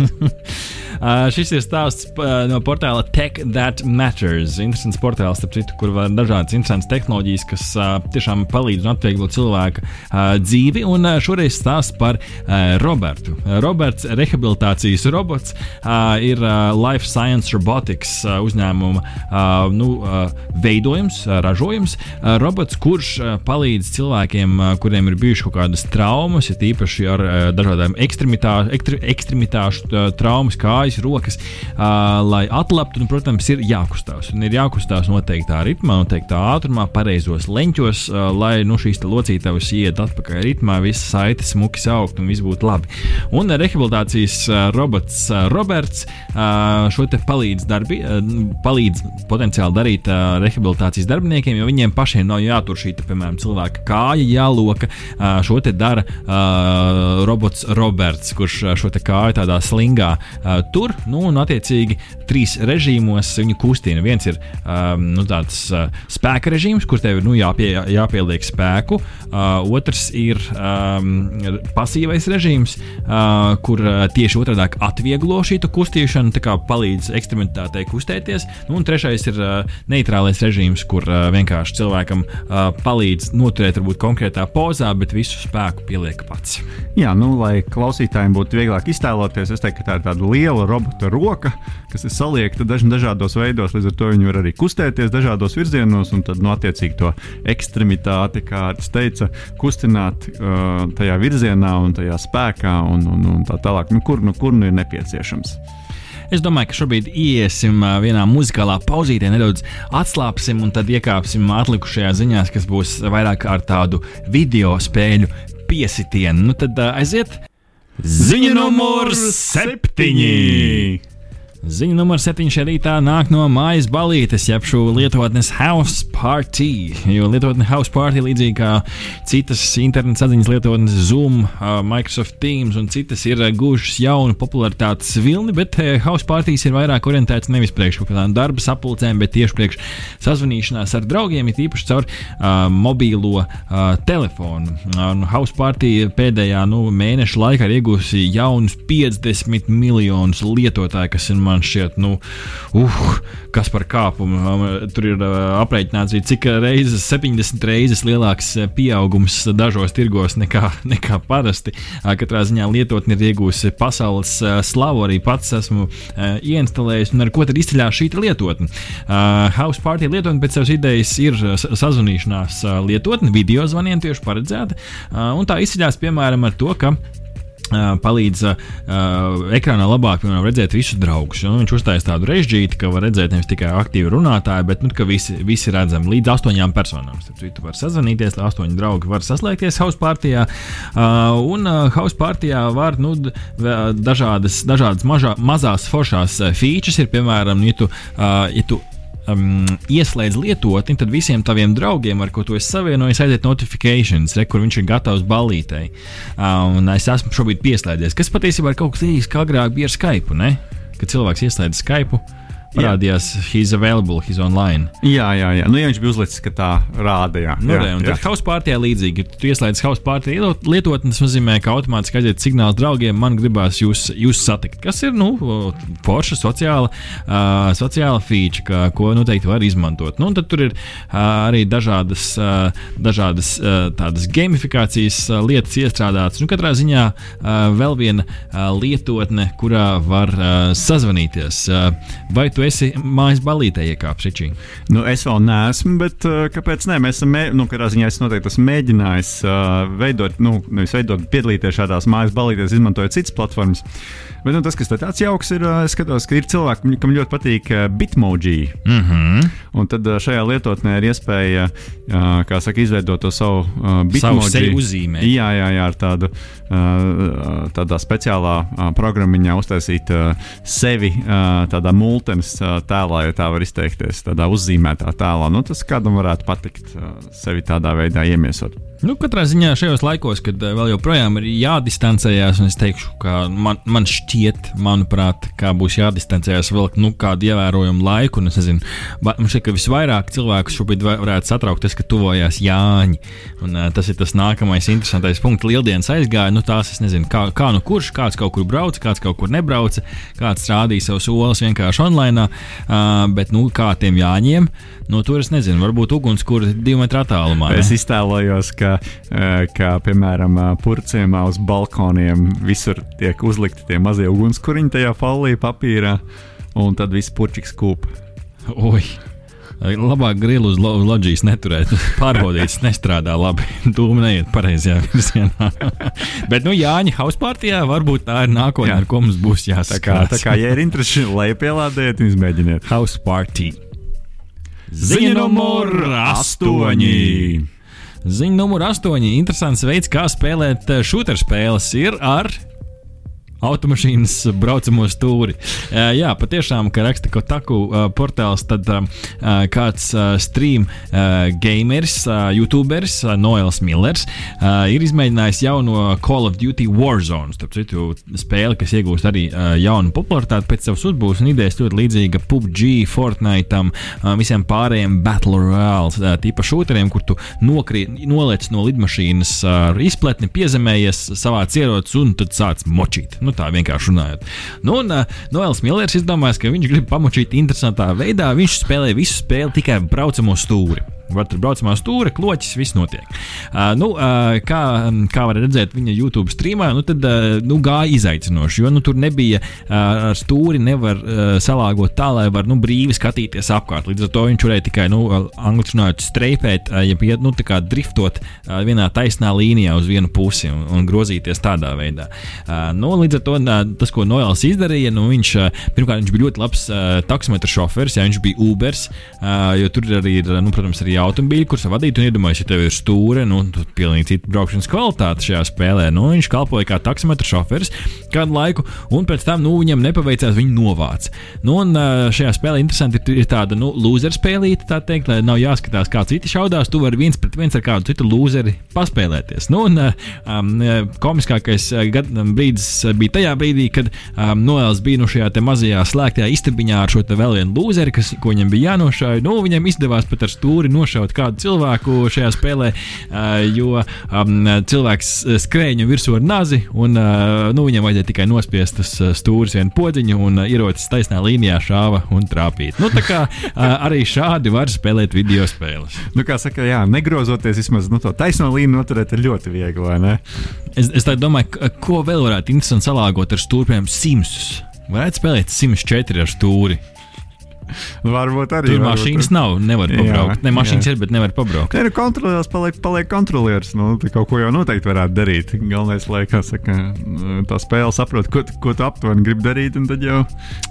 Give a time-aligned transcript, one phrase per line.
[1.01, 4.59] Uh, šis ir stāsts uh, no portāla Tech That Matters.
[4.61, 9.31] Interesants portāls, starp citu, kur var dažādas interesantas tehnoloģijas, kas uh, tiešām palīdz un atvieglo
[9.33, 10.83] cilvēka uh, dzīvi.
[10.85, 13.33] Un uh, šoreiz stāsts par uh, Robertu.
[13.39, 20.29] Uh, Roberts, rehabilitācijas robots, uh, ir uh, Life Science Robotics uh, uzņēmuma uh, nu, uh,
[20.61, 21.97] veidojums, uh, ražojums.
[21.97, 27.09] Uh, robots, kurš uh, palīdz cilvēkiem, uh, kuriem ir bijušas kaut kādas traumas, ir īpaši
[27.09, 33.01] ar uh, dažādām ekstremitā, ekstri, ekstremitāšu uh, traumas, kājas, rokas, uh, lai atlaptu.
[33.01, 34.33] Un, protams, ir jākustās.
[34.35, 40.01] Un ir jākustās noteiktā ritmā, noteiktā ātrumā, pareizos leņķos, uh, lai nu, šīs locītavas iet
[40.03, 42.91] atpakaļ ritmā, visas saites smuki augt un viss būtu labi.
[43.37, 48.21] Un rehabilitācijas uh, robots uh, Roberts uh, šo te palīdz, darbi, uh,
[48.65, 53.85] palīdz potenciāli darīt uh, rehabilitācijas darbiniekiem, jo viņiem pašiem nav jātur šī, te, piemēram, cilvēka
[53.89, 54.89] kāja, jāloka.
[55.19, 60.80] Uh, šo te dara uh, robots Roberts, kurš šo kāju tādā slingā uh, tur,
[61.11, 64.03] nu, un attiecīgi trīs režīmos viņu kustina.
[64.05, 69.01] Viens ir um, nu, tāds uh, spēka režīms, kur tev ir nu, jāpie, jāpieliek spēku,
[69.01, 71.29] uh, otrs ir um,
[71.77, 78.47] pasīvais režīms, uh, kur uh, tieši otrādi atvieglo šī kustīšana, tā kā palīdz ekstremitātei kustēties,
[78.69, 84.01] nu, un trešais ir uh, neitrālais režīms, kur uh, vienkārši cilvēkam uh, palīdz noturēt varbūt
[84.01, 86.61] konkrētā pozā, bet visu spēku pieliek pats.
[86.99, 91.11] Jā, nu, lai klausītājiem būtu vieglāk iztēloties, es teiktu, ka tā ir tāda liela robota
[91.13, 91.53] roka,
[91.93, 93.75] kas ir saliekta dažādos veidos.
[93.77, 97.13] Līdz ar to viņi var arī kustēties dažādos virzienos, un tad, nu, attiecīgi to
[97.51, 99.31] ekstremitāti, kā es teicu,
[99.61, 104.35] kustināt uh, tajā virzienā un tajā spēkā un, un, un tā tālāk, nu, kur nu,
[104.37, 105.59] kur nu ir nepieciešams.
[106.31, 112.55] Es domāju, ka šobrīd iesim vienā muzikālā pauzītē, nedaudz atslābsim un tad iekāpsim atlikušajā ziņās,
[112.55, 115.31] kas būs vairāk ar tādu video spēļu
[115.71, 116.51] piesitienu.
[116.53, 117.50] Nu tad aiziet!
[118.05, 121.10] Ziņa numur septiņi!
[121.61, 126.95] Ziņa numur 7 šajā rītā nāk no mājas balītes, jeb šo lietotnes House Party.
[127.05, 128.71] Jo lietotne House Party, līdzīgi kā
[129.29, 131.43] citas interneta saziņas lietotnes, Zoom,
[131.85, 137.53] Microsoft Teams un citas, ir guvušas jaunu popularitātes vilni, bet House Parties ir vairāk orientēts
[137.53, 139.79] nevis priekš kaut kādām darba sapulcēm, bet tieši priekš
[140.25, 143.53] sazvanīšanās ar draugiem, it īpaši caur uh, mobīlo uh,
[144.09, 144.79] telefonu.
[144.95, 151.41] Uh, House Party pēdējā nu, mēneša laikā ir iegūsi jaunus 50 miljonus lietotāju, kas ir
[151.51, 152.17] man šķiet, nu,
[152.79, 153.13] uh,
[153.55, 154.39] kas par kāpumu.
[154.95, 161.75] Tur ir uh, aprēķināts, cik reizes, 70 reizes lielāks pieaugums dažos tirgos nekā, nekā parasti.
[162.01, 167.15] Uh, katrā ziņā lietotne ir iegūsi pasaules uh, slavu, arī pats esmu uh, ieinstalējis.
[167.17, 168.71] Un ar ko tad izceļās šī lietotne?
[168.71, 174.79] Uh, House Party lietotne pēc savas idejas ir sazvanīšanās lietotne, video zvaniem tieši paredzēta.
[175.11, 176.95] Uh, un tā izceļās piemēram ar to, ka
[177.71, 178.55] palīdz uh,
[179.57, 181.45] ekrānā labāk piemēram, redzēt visus draugus.
[181.47, 185.39] Nu, viņš uzstājas tādu režģīti, ka var redzēt nevis tikai aktīvi runātāji, bet nu, visi,
[185.47, 187.19] visi redzami līdz astoņām personām.
[187.41, 190.47] Tu vari sazvanīties, lai astoņi draugi var saslēgties house partijā.
[190.93, 193.15] Uh, un uh, house partijā var nu,
[193.59, 198.81] dažādas, dažādas mažā, mazās foršās features, ir piemēram, ja tu, uh, ja tu
[199.33, 204.47] um, ieslēdz lietotni, tad visiem taviem draugiem, ar ko tu esi savienojis, aiziet notifikācijas, re,
[204.51, 205.91] kur viņš ir gatavs balītei.
[206.37, 209.91] Uh, un es esmu šobrīd pieslēdzies, kas patiesībā ir kaut kas līdzīgs, kā agrāk bija
[209.91, 210.37] ar Skype.
[210.37, 210.55] Ne?
[211.01, 212.21] Kad cilvēks ieslēdz Skype,
[212.75, 214.89] parādījās, he's available, he's online.
[215.07, 215.67] Jā, jā, jā.
[215.71, 217.43] Nu, ja viņš bija uzlicis, ka tā rāda.
[217.43, 217.99] Jā, nu, jā, jā.
[218.07, 219.27] tad house pārtījā līdzīgi.
[219.41, 224.09] Tu ieslēdz house pārtījā lietotni, tas nozīmē, ka automātiski aiziet signāls draugiem, man gribās jūs,
[224.15, 224.79] jūs satikt.
[224.85, 225.33] Kas ir, nu,
[226.07, 230.21] forša sociāla, uh, sociāla feature, ka, ko noteikti var izmantot.
[230.23, 236.43] Nu, tad tur ir uh, arī dažādas, uh, dažādas uh, tādas gamifikācijas uh, lietas iestrādātas.
[236.43, 241.65] Nu, katrā ziņā uh, vēl viena uh, lietotne, kurā var uh, sazvanīties.
[241.71, 244.51] Uh, vai tu tu esi mājas balītē iekāpis Ričī?
[244.93, 246.99] Nu, es vēl neesmu, bet uh, kāpēc ne?
[247.01, 251.79] Mēs esam, nu, kādā ziņā es noteikti esmu mēģinājis uh, veidot, nu, nevis veidot, piedalīties
[251.79, 253.81] šādās mājas balītēs, izmantojot citas platformas.
[254.45, 257.73] Bet nu, tas, kas tāds jauks, ir, uh, skatos, ka ir cilvēki, kam ļoti patīk
[257.97, 258.71] bitmoji.
[258.85, 259.49] Mm -hmm.
[259.81, 261.69] Un tad šajā lietotnē ir iespēja,
[262.49, 263.65] kā saka, izveidot to savu
[264.11, 265.23] bitmoji uzzīmē.
[265.23, 266.31] Jā, jā, jā, ar tādu
[267.77, 268.57] tādā speciālā
[268.97, 270.11] programmiņā uztaisīt
[270.65, 271.13] sevi
[271.71, 275.51] tādā multenes sevis tēlā, ja tā var izteikties, tādā uzzīmētā tēlā.
[275.53, 276.95] Nu, tas kādam varētu patikt
[277.37, 278.90] sevi tādā veidā iemiesot.
[279.01, 283.47] Nu, katrā ziņā šajos laikos, kad uh, vēl joprojām ir jādistancējās, un es teikšu, ka
[283.49, 288.43] man, man šķiet, manuprāt, kā būs jādistancējās vēl nu, kādu ievērojumu laiku.
[288.51, 288.85] Es nezinu,
[289.25, 293.17] man šķiet, ka visvairāk cilvēku šobrīd varētu satraukt tas, ka tuvojās Jāņi.
[293.65, 295.65] Un, uh, tas ir tas nākamais interesantais punkts.
[295.71, 299.25] Lieldienas aizgāja, nu tās es nezinu, kā, kā nu kurš, kāds kaut kur brauca, kāds
[299.25, 300.05] kaut kur nebrauca,
[300.37, 304.69] kāds rādīja savus olas vienkārši online, uh, bet nu, kā tiem Jāņiem,
[305.09, 307.73] nu tur es nezinu, varbūt ugunskura divu metru attālumā.
[307.73, 307.81] Ne?
[307.81, 314.97] Es iztēlojos, ka ka, ka piemēram, purcēmā uz balkoniem visur tiek uzlikti tie mazie ugunskuriņi
[314.99, 316.19] tajā folija papīrā,
[316.81, 318.09] un tad viss purčiks kūp.
[318.77, 319.03] Oi!
[319.81, 321.93] Labāk grilu uz lo loģijas neturēt.
[322.21, 323.65] Pārbaudīts, nestrādā labi.
[323.89, 325.71] Dūma neiet pareizajā virzienā.
[326.53, 329.97] Bet, nu, Jāņa Hauspārtijā varbūt tā ir nākotnē, ar ko mums būs jāsaka.
[329.97, 332.91] Tā kā, tā kā ja ir interesi, lai pielādējiet, izmēģiniet.
[332.93, 333.73] House Party.
[334.91, 335.95] Ziņa numur
[336.27, 337.17] astoņi.
[338.21, 339.15] Ziņa numur 8.
[339.33, 342.51] Interesants veids, kā spēlēt šūterspēles, eh, ir ar
[343.65, 345.57] automašīnas braucamo stūri.
[345.57, 349.05] Uh, jā, patiešām, kā raksta Kotaku uh, portāls, tad uh,
[349.71, 350.11] kāds
[350.43, 350.87] stream
[351.63, 352.23] gameris,
[352.57, 354.25] youtuberis Noels Millers
[354.61, 357.55] ir izmēģinājis jauno Call of Duty Warzone.
[357.57, 359.47] Starp citu, spēli, kas iegūst arī
[359.81, 363.83] jaunu popularitāti pēc savas uzbūves un idejas ļoti līdzīga PUBG, Fortnite,
[364.41, 371.23] visiem pārējiem Battle Royale, tīpa šūteriem, kur tu nokrīt, noliec no lidmašīnas ar izpletni, piezemējies,
[371.41, 373.39] savāc ierocis un tad sāc močīt.
[373.45, 374.45] Nu, Nu, tā vienkārši runājot.
[374.87, 378.53] Nu, un uh, Noels Millers izdomājis, ka viņš grib pamočīt interesantā veidā.
[378.55, 381.03] Viņš spēlē visu spēli tikai braucamo stūri.
[381.35, 383.27] Var tur braucamā stūra, kloķis, viss notiek.
[383.71, 384.83] Uh, nu, uh, kā,
[385.33, 389.19] kā var redzēt viņa YouTube streamā, nu, tad uh, nu, gāja izaicinoši, jo nu, tur
[389.21, 389.95] nebija uh,
[390.31, 394.11] ar stūri, nevar uh, salāgot tā, lai var nu, brīvi skatīties apkārt.
[394.11, 395.23] Līdz ar to viņš varēja tikai, nu,
[395.55, 400.71] angļuiski runājot, streipēt, uh, ja piet, nu, driftot uh, vienā taisnā līnijā uz vienu pusi
[400.71, 402.29] un, un grozīties tādā veidā.
[402.67, 406.35] Uh, nu, līdz ar to uh, tas, ko Noēls izdarīja, nu, viņš uh, pirmkārt viņš
[406.35, 409.07] bija ļoti labs uh, taksometru šoferis, ja viņš bija Ubers,
[409.41, 412.85] uh, jo tur arī ir, nu, protams, arī automobīļi, kurus vadīt, un iedomājieties, ja tev
[412.87, 416.09] ir stūre, nu, tad pilnīgi cita braukšanas kvalitāte šajā spēlē.
[416.15, 417.93] Nu, viņš kalpoja kā taksometra šoferis
[418.33, 421.29] kādu laiku, un pēc tam nu, viņam nepaveicās, viņu novāc.
[421.67, 421.95] Nu, un
[422.35, 426.25] šajā spēlē interesanti ir, ir tāda nu, loser spēlīte, tā teikt, lai nav jāskatās, kā
[426.31, 426.91] citi šaudās.
[426.91, 429.69] Tu vari viens pret viens ar kādu citu loseri paspēlēties.
[429.75, 430.73] Nu, un, um,
[431.23, 431.91] komiskākais
[432.57, 432.89] brīdis
[433.21, 437.59] bija tajā brīdī, kad um, Noēls bija nu, šajā mazajā slēgtajā istabiņā ar šo vēl
[437.61, 439.43] vienu loseri, kas, ko viņam bija jānošauj.
[439.45, 442.91] Nu, viņam izdevās pat ar stūri nošaut nošaut kādu cilvēku šajā spēlē,
[443.75, 445.31] jo um, cilvēks
[445.65, 450.39] skrēja virsū ar nazi, un uh, nu, viņam vajadzēja tikai nospiest tas stūris vienu podziņu,
[450.47, 453.01] un ierocis taisnā līnijā šāva un trāpīt.
[453.03, 453.41] Nu, tā kā
[453.75, 456.19] arī šādi var spēlēt video spēles.
[456.37, 460.37] Nu, kā saka, jā, negrozoties vismaz nu, to taisno līniju noturēt, ir ļoti viegli?
[460.99, 464.81] Es, es domāju, ko vēl varētu interesanti salāgot ar stūriem simsus.
[465.11, 467.01] Varētu spēlēt 104 ar stūri.
[468.25, 468.95] Varbūt arī.
[468.95, 469.57] Tur mašīnas varbūt.
[469.57, 470.61] nav, nevar pabraukt.
[470.61, 471.15] Jā, ne, mašīnas jā.
[471.15, 471.97] ir, bet nevar pabraukt.
[471.97, 473.93] Nē, nu, kontrolieris paliek, paliek kontrolieris.
[473.99, 475.75] Nu, kaut ko jau noteikti varētu darīt.
[475.81, 476.97] Galvenais, lai saka,
[477.71, 480.43] tā spēle saprot, ko, ko tu aptuveni gribi darīt, un tad jau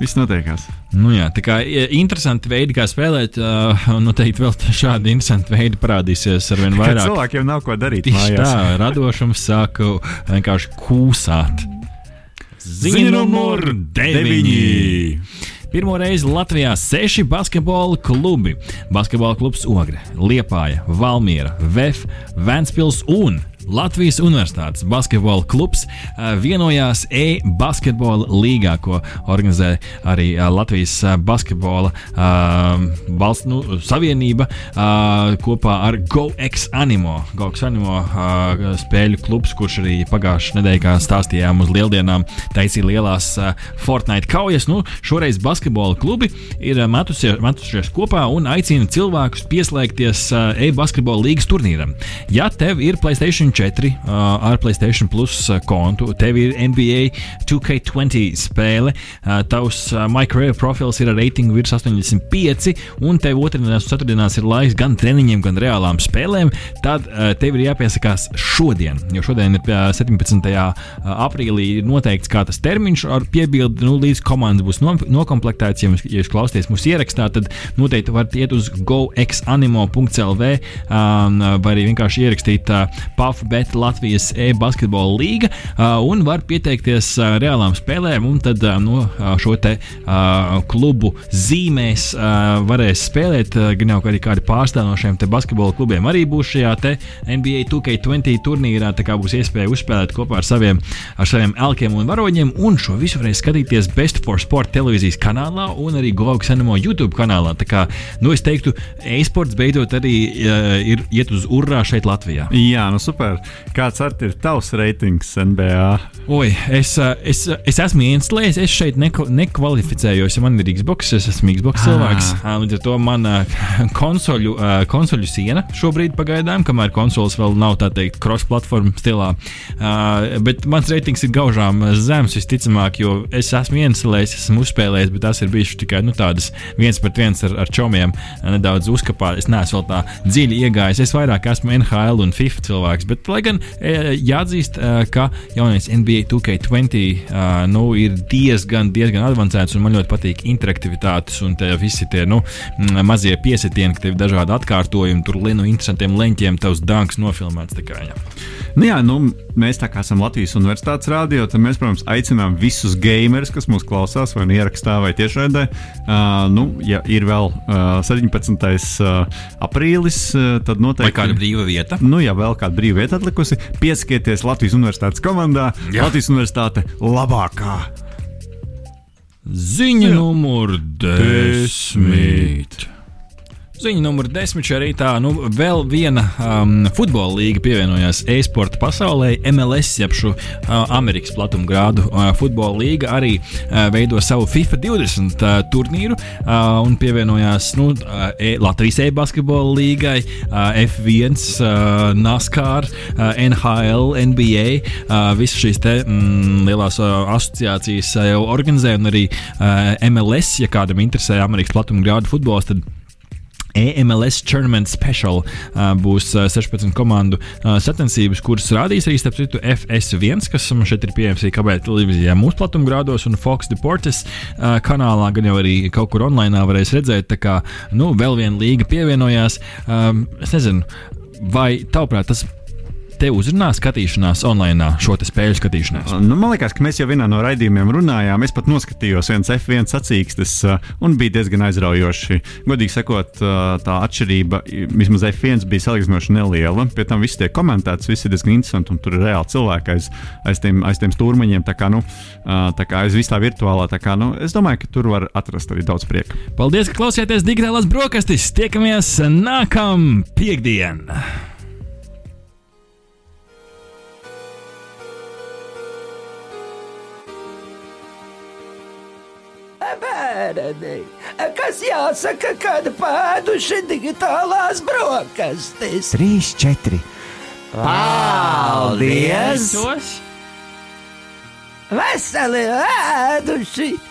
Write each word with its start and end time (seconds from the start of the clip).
viss 0.02 0.18
notiekās. 0.20 0.68
Nu 0.96 1.14
jā, 1.14 1.30
tā 1.36 1.44
kā 1.46 1.60
interesanti 1.64 2.50
veidi, 2.52 2.76
kā 2.78 2.88
spēlēt, 2.90 3.38
uh, 3.42 3.90
noteikti 4.02 4.46
vēl 4.46 4.56
šādi 4.82 5.14
interesanti 5.14 5.54
veidi 5.54 5.80
parādīsies 5.82 6.50
ar 6.56 6.64
vien 6.64 6.78
vairāk. 6.80 7.04
Cilvēkiem 7.06 7.46
nav 7.50 7.66
ko 7.66 7.78
darīt. 7.80 8.08
Tieši 8.08 8.34
mājās. 8.34 8.42
tā, 8.42 8.78
radošums 8.82 9.44
sāk 9.50 9.84
vienkārši 10.30 10.74
kūsāt. 10.80 11.68
Ziņa 12.60 13.12
numur 13.14 13.64
9. 13.96 15.20
Pirmo 15.70 15.98
reizi 16.02 16.26
Latvijā 16.26 16.72
seši 16.76 17.22
basketbola 17.30 17.98
klubi- 18.02 18.56
Basketbola 18.96 19.36
klubs 19.38 19.68
Ogre, 19.70 20.00
Liepāja, 20.18 20.82
Valmiera, 20.88 21.54
VF, 21.62 22.08
Ventspils 22.36 23.04
un 23.08 23.38
Latvijas 23.70 24.18
Universitātes 24.20 24.84
basketbola 24.90 25.44
klubs 25.50 25.86
vienojās 26.42 27.04
e-basketbola 27.14 28.26
līgā, 28.34 28.76
ko 28.82 28.98
organizē 29.30 29.76
arī 30.10 30.32
Latvijas 30.50 30.96
basketbola 31.26 31.92
valsts 33.20 33.46
nu, 33.50 33.62
savienība 33.86 34.48
kopā 35.44 35.76
ar 35.88 36.00
GoEx 36.10 36.70
Animo. 36.74 37.20
GoEx 37.38 37.64
Animo 37.68 38.02
spēļu 38.82 39.22
klubs, 39.28 39.54
kurš 39.58 39.80
arī 39.84 40.00
pagājušajā 40.10 40.60
nedēļā, 40.60 40.82
kā 40.84 40.96
stāstījām 41.04 41.62
uz 41.66 41.70
lieldienām, 41.76 42.26
taisīja 42.58 42.90
lielās 42.90 43.32
Fortnite 43.86 44.30
kaujas. 44.32 44.66
Nu, 44.72 44.82
šoreiz 45.06 45.38
basketbola 45.44 45.98
klubi 46.00 46.32
ir 46.58 46.82
metusies, 46.90 47.38
metušies 47.44 47.94
kopā 47.94 48.26
un 48.34 48.50
aicina 48.50 48.90
cilvēkus 48.90 49.46
pieslēgties 49.52 50.26
e-basketbola 50.70 51.30
līgas 51.30 51.50
turnīram. 51.50 51.94
Ja 52.34 52.50
tev 52.50 52.82
ir 52.84 52.98
PlayStation 53.02 53.54
4 53.60 53.92
uh, 53.92 54.50
ar 54.50 54.58
PlayStation 54.62 55.10
Plus 55.12 55.50
kontu. 55.68 56.14
Tev 56.20 56.38
ir 56.40 56.56
NBA 56.56 57.10
2K20 57.50 58.38
spēle, 58.40 58.94
uh, 58.94 59.42
tavs 59.52 59.90
uh, 59.94 60.06
microwave 60.12 60.56
profils 60.60 61.02
ir 61.04 61.12
ar 61.12 61.18
reitingu 61.20 61.58
virs 61.58 61.74
85, 61.76 62.72
un 63.04 63.20
tev 63.22 63.42
otrdienās 63.44 63.88
un 63.88 63.94
ceturtdienās 63.94 64.40
ir 64.40 64.48
laiks 64.48 64.78
gan 64.80 64.96
treniņiem, 65.00 65.44
gan 65.44 65.60
reālām 65.60 66.00
spēlēm. 66.04 66.54
Tad 66.86 67.10
uh, 67.10 67.34
tev 67.40 67.58
ir 67.58 67.68
jāpiesakās 67.68 68.30
šodien, 68.40 69.02
jo 69.16 69.26
šodien 69.26 69.60
ir 69.60 69.74
uh, 69.74 69.90
17. 69.96 70.50
aprīlī 71.28 71.68
noteikts 71.86 72.32
kā 72.32 72.46
tas 72.48 72.62
termiņš 72.64 73.06
ar 73.12 73.28
piebildi, 73.34 73.84
nu, 73.88 73.98
līdz 74.00 74.24
komandas 74.26 74.68
būs 74.68 74.82
no, 74.86 74.96
nokomplektēts. 75.20 75.84
Ja, 75.84 75.92
ja 76.06 76.22
jūs 76.22 76.32
klausāties 76.32 76.72
mūsu 76.72 76.94
ierakstā, 76.94 77.28
tad 77.36 77.52
noteikti 77.80 78.16
varat 78.16 78.40
iet 78.40 78.56
uz 78.56 78.72
goexanimo.lv 78.72 80.50
um, 80.88 81.44
vai 81.64 81.76
arī 81.76 81.90
vienkārši 81.90 82.28
ierakstīt 82.28 82.72
uh, 82.74 83.04
PAF 83.20 83.44
FBET 83.50 83.74
Latvijas 83.74 84.30
e-basketbola 84.38 85.16
līga 85.18 85.50
un 86.06 86.22
var 86.28 86.44
pieteikties 86.46 87.16
reālām 87.42 87.74
spēlēm. 87.78 88.28
Un 88.30 88.38
tad 88.44 88.62
no 88.84 89.08
šo 89.42 89.56
te 89.62 89.76
klubu 90.70 91.16
zīmēs 91.34 92.12
varēs 92.70 93.08
spēlēt. 93.10 93.58
Gan 93.80 93.94
jau 93.96 94.00
arī 94.12 94.22
kādi 94.22 94.44
pārstāvji 94.46 94.90
no 94.92 94.98
šiem 95.00 95.18
basketbola 95.30 95.74
klubiem 95.78 96.06
arī 96.10 96.26
būs 96.30 96.54
šajā 96.54 96.76
NBA 97.26 97.66
2K20 97.72 98.44
turnīrā. 98.46 98.94
Tā 98.94 99.06
kā 99.08 99.18
būs 99.18 99.34
iespēja 99.40 99.72
uzspēlēt 99.74 100.14
kopā 100.14 100.40
ar 100.40 100.46
saviem, 100.46 100.82
ar 101.18 101.30
saviem 101.30 101.56
elkiem 101.58 101.98
un 101.98 102.10
varoņiem. 102.10 102.54
Un 102.62 102.78
šo 102.78 103.00
visu 103.02 103.22
varēs 103.22 103.42
skatīties 103.42 103.90
Best 103.98 104.22
for 104.26 104.42
Sport 104.42 104.74
televīzijas 104.76 105.18
kanālā 105.22 105.72
un 105.74 105.98
arī 106.00 106.14
Govakas 106.14 106.54
Animo 106.54 106.78
YouTube 106.78 107.18
kanālā. 107.18 107.56
Tā 107.58 107.66
kā, 107.70 107.86
nu, 108.22 108.34
es 108.36 108.46
teiktu, 108.46 108.76
e-sports 109.18 109.58
beidzot 109.58 109.98
arī 109.98 110.16
uh, 110.30 110.78
ir 110.94 111.06
iet 111.10 111.34
uz 111.34 111.50
urā 111.50 111.82
šeit 111.88 112.06
Latvijā. 112.10 112.50
Jā, 112.56 112.90
nu 112.94 113.02
super. 113.02 113.29
Kāds 113.76 114.02
ir 114.26 114.34
tavs 114.42 114.72
reitings 114.78 115.32
NBA? 115.38 115.90
Oi, 116.30 116.50
es, 116.74 116.92
es, 117.00 117.46
es 117.68 117.80
esmu 117.82 118.04
instalējis, 118.06 118.60
es 118.62 118.74
šeit 118.74 119.00
neko, 119.02 119.26
nekvalificējos, 119.34 120.38
ja 120.38 120.44
man 120.44 120.60
ir 120.62 120.72
Xbox, 120.78 121.14
es 121.18 121.30
esmu 121.32 121.56
Xbox 121.58 121.86
cilvēks. 121.88 122.32
Ah. 122.44 122.58
Līdz 122.62 122.78
ar 122.78 122.84
to 122.86 122.96
man 123.02 123.26
konsoļu, 124.02 124.56
konsoļu 124.92 125.30
siena 125.30 125.64
šobrīd 125.78 126.16
pagaidām, 126.18 126.66
kamēr 126.68 126.94
konsoles 126.96 127.38
vēl 127.40 127.58
nav 127.60 127.80
tā 127.82 127.90
teikt 127.96 128.20
cross-platform 128.24 128.94
stilā. 129.00 129.32
Bet 130.46 130.68
mans 130.70 130.92
reitings 130.94 131.26
ir 131.26 131.34
gaužām 131.36 131.82
zems 131.98 132.38
visticamāk, 132.38 133.02
jo 133.02 133.16
es 133.36 133.52
esmu 133.56 133.82
instalējis, 133.88 134.38
esmu 134.44 134.64
uzspēlējis, 134.66 135.14
bet 135.16 135.26
tas 135.26 135.42
ir 135.44 135.52
bijis 135.54 135.76
tikai 135.80 136.04
nu, 136.06 136.14
tādas 136.16 136.52
viens 136.80 137.00
pret 137.02 137.20
viens 137.20 137.44
ar, 137.48 137.56
ar 137.66 137.74
čomiem, 137.74 138.14
nedaudz 138.46 138.90
uzkapā. 138.92 139.34
Es 139.40 139.50
neesmu 139.52 139.80
vēl 139.80 139.88
tā 139.90 140.04
dziļi 140.28 140.62
iegājis. 140.68 141.02
Es 141.04 141.14
vairāk 141.16 141.50
esmu 141.52 141.74
NHL 141.80 142.24
un 142.24 142.34
FIFA 142.36 142.64
cilvēks, 142.68 143.08
bet, 143.10 143.19
lai 143.28 143.42
gan 143.46 143.60
jāatzīst, 143.80 144.80
ka 145.12 145.30
jaunais 145.58 145.90
NBA 145.92 146.10
NBA 146.10 146.26
2K20 146.28 147.32
uh, 147.32 147.68
nu, 147.68 147.94
ir 147.96 148.16
diezgan, 148.30 148.92
diezgan 148.94 149.28
avansēts, 149.30 149.76
un 149.78 149.86
man 149.86 149.96
ļoti 149.98 150.10
patīk 150.10 150.46
interaktivitātes 150.50 151.42
un 151.46 151.56
tie 151.60 151.76
visi 151.80 152.08
tie 152.12 152.26
nu, 152.30 152.42
mazie 153.06 153.36
piesitieni, 153.44 153.96
ka 153.96 154.06
tev 154.06 154.16
ir 154.16 154.20
dažādi 154.20 154.56
atkārtojumi, 154.58 155.24
tur 155.28 155.40
linu 155.44 155.68
interesantiem 155.70 156.18
leņķiem, 156.20 156.60
tavs 156.62 156.82
danks 156.82 157.20
nofilmēts. 157.22 157.78
Kā, 157.86 158.02
jā. 158.04 158.16
Nu, 158.76 158.86
jā, 158.86 159.00
nu, 159.06 159.18
mēs 159.60 159.80
tā 159.82 159.90
kā 159.92 160.04
esam 160.04 160.22
Latvijas 160.24 160.56
Universitātes 160.60 161.10
rādio, 161.12 161.46
tad 161.50 161.62
mēs, 161.64 161.80
protams, 161.80 162.04
aicinām 162.10 162.58
visus 162.60 162.96
gamerus, 163.00 163.52
kas 163.54 163.70
mūs 163.72 163.86
klausās, 163.88 164.36
vai 164.38 164.46
nu 164.50 164.58
ierakstā, 164.58 165.00
vai 165.04 165.14
tiešraidē. 165.18 165.66
Uh, 166.04 166.46
nu, 166.54 166.68
ja 166.86 167.02
ir 167.10 167.26
vēl 167.30 167.50
uh, 167.54 168.02
17. 168.06 168.68
Uh, 169.04 169.42
aprīlis, 169.66 170.20
uh, 170.38 170.60
tad 170.66 170.82
noteikti. 170.84 171.10
Vai 171.10 171.18
kāda 171.18 171.38
brīva 171.38 171.66
vieta? 171.68 172.00
Nu, 172.04 172.22
ja 172.24 172.36
vēl 172.38 172.58
kāda 172.60 172.78
brīva 172.78 173.02
vieta 173.02 173.09
atlikusi, 173.16 173.58
pieskieties 173.80 174.46
Latvijas 174.48 174.78
Universitātes 174.78 175.24
komandā. 175.24 175.72
Jā. 175.94 176.08
Latvijas 176.08 176.30
Universitāte 176.34 176.86
labākā. 177.02 177.80
Ziņa 179.50 180.14
numur 180.14 180.76
desmit. 181.02 182.86
Ziņa 183.80 184.02
numur 184.04 184.28
desmit 184.28 184.68
šajā 184.68 184.78
rītā. 184.84 185.10
Nu, 185.24 185.30
vēl 185.56 185.86
viena 185.88 186.26
um, 186.44 186.72
futbola 186.98 187.38
līga 187.38 187.62
pievienojās 187.64 188.26
e-sporta 188.28 188.76
pasaulē. 188.82 189.38
MLS, 189.54 189.94
jeb 190.02 190.12
šo 190.12 190.34
uh, 190.34 190.74
Amerikas 190.98 191.32
platumgrādu 191.38 192.04
uh, 192.10 192.26
futbola 192.36 192.76
līga, 192.82 193.14
arī 193.16 193.38
uh, 193.40 193.86
veido 193.96 194.20
savu 194.20 194.50
FIFA 194.52 194.82
20 194.84 195.46
uh, 195.48 195.56
turnīru 195.72 196.18
uh, 196.18 196.82
un 196.84 197.00
pievienojās 197.00 197.70
nu, 197.80 197.94
uh, 197.96 198.28
e 198.36 198.58
Latvijas 198.60 199.00
e-basketbola 199.06 199.72
līgai, 199.80 200.18
uh, 200.50 200.76
F1, 200.84 201.40
uh, 201.40 202.12
NASCAR, 202.20 202.92
uh, 203.16 203.32
NHL, 203.48 204.12
NBA. 204.34 204.68
Uh, 205.08 205.32
visas 205.40 205.56
šīs 205.64 205.80
te, 205.80 206.02
mm, 206.04 206.68
lielās 206.68 207.00
uh, 207.00 207.32
asociācijas 207.38 208.12
uh, 208.20 208.28
jau 208.34 208.44
organizē, 208.44 209.00
un 209.00 209.08
arī 209.08 209.30
uh, 209.32 209.96
MLS, 210.12 210.58
ja 210.66 210.68
kādam 210.68 211.00
interesē 211.08 211.40
Amerikas 211.48 211.80
platumgrādu 211.80 212.36
futbols, 212.36 212.74
tad 212.74 212.84
EMLS 213.78 214.42
Tournament 214.50 214.90
Special 214.90 215.42
uh, 215.44 215.94
būs 216.00 216.32
uh, 216.38 216.48
16 216.52 216.94
komandu 216.98 217.40
uh, 217.40 217.78
sacensības, 217.82 218.42
kuras 218.46 218.70
rādīs 218.76 219.10
arī 219.10 219.20
starp 219.22 219.38
citu 219.38 219.62
FS1, 219.62 220.48
kas 220.52 220.70
šeit 220.90 221.06
ir 221.06 221.14
pieejams 221.18 221.44
arī 221.46 221.54
kabēta 221.56 221.88
televīzijā 221.90 222.36
mūsu 222.40 222.60
platumgrādos 222.62 223.28
un 223.30 223.38
Fox 223.40 223.70
Deportes 223.72 224.24
uh, 224.26 224.78
kanālā, 224.86 225.32
gan 225.36 225.50
jau 225.50 225.58
arī 225.62 225.76
kaut 225.94 226.12
kur 226.14 226.26
online 226.28 226.66
varēs 226.70 226.94
redzēt. 226.98 227.30
Tā 227.30 227.40
kā 227.42 227.60
nu, 227.94 228.14
vēl 228.18 228.40
viena 228.40 228.58
līga 228.62 228.88
pievienojās. 228.90 229.60
Um, 229.88 230.26
es 230.44 230.54
nezinu, 230.56 230.86
vai 231.54 231.84
tavuprāt 231.92 232.32
tas 232.32 232.46
te 233.20 233.30
uzrunā 233.34 233.70
skatīšanās 233.76 234.44
online, 234.48 234.94
šo 235.04 235.18
spēļu 235.28 235.58
skatīšanās? 235.60 236.14
Nu, 236.24 236.38
man 236.40 236.54
liekas, 236.54 236.74
ka 236.76 236.84
mēs 236.86 237.02
jau 237.02 237.08
vienā 237.10 237.28
no 237.30 237.42
raidījumiem 237.44 237.92
runājām. 237.94 238.46
Es 238.46 238.54
pat 238.56 238.70
noskatījos 238.72 239.32
viens 239.34 239.52
F1 239.52 239.90
sacīkstes 239.92 240.54
un 241.04 241.18
bija 241.20 241.36
diezgan 241.40 241.66
aizraujoši. 241.68 242.40
Godīgi 242.70 242.94
sakot, 242.94 243.42
tā 243.84 243.98
atšķirība 244.08 244.62
vismaz 244.94 245.26
F1 245.32 245.68
bija 245.70 245.88
salīdzinoši 245.90 246.38
neliela. 246.38 246.88
Pie 246.96 247.08
tam 247.10 247.26
viss 247.26 247.40
tiek 247.40 247.54
komentēts, 247.56 248.10
viss 248.10 248.28
ir 248.28 248.34
diezgan 248.34 248.56
interesanti 248.56 248.96
un 248.96 249.02
tur 249.04 249.18
ir 249.18 249.26
reāli 249.28 249.52
cilvēki 249.52 249.96
aiz, 249.96 250.10
aiz, 250.48 250.64
tiem, 250.64 250.82
aiz 250.88 251.02
tiem 251.02 251.14
stūrmaņiem. 251.16 251.68
Tā 251.68 251.76
kā, 251.80 251.92
nu, 251.92 252.04
tā 252.46 252.88
kā 252.88 253.04
aiz 253.04 253.18
visā 253.18 253.42
virtuālā, 253.42 253.90
tā 253.92 254.00
kā, 254.02 254.16
nu, 254.20 254.32
es 254.40 254.56
domāju, 254.56 254.86
ka 254.86 254.94
tur 254.96 255.12
var 255.12 255.30
atrast 255.36 255.76
arī 255.76 255.86
daudz 255.88 256.08
prieka. 256.10 256.40
Paldies, 256.60 256.92
ka 256.92 257.02
klausījāties 257.04 257.48
digitālās 257.48 257.90
brokastis! 257.90 258.52
Tiekamies 258.56 259.18
nākamā 259.28 260.24
piekdienā! 260.40 261.49
Bērni, 270.02 270.98
kas 271.58 271.82
jāsaka, 271.86 272.54
kad 272.62 272.90
pēduši 273.00 273.82
digitālās 273.90 274.84
brokastis. 274.86 276.14
Trīs, 276.16 276.54
četri. 276.60 277.00
Paldies! 277.74 279.72
Veseli 281.90 282.66
ēduši! 282.70 284.09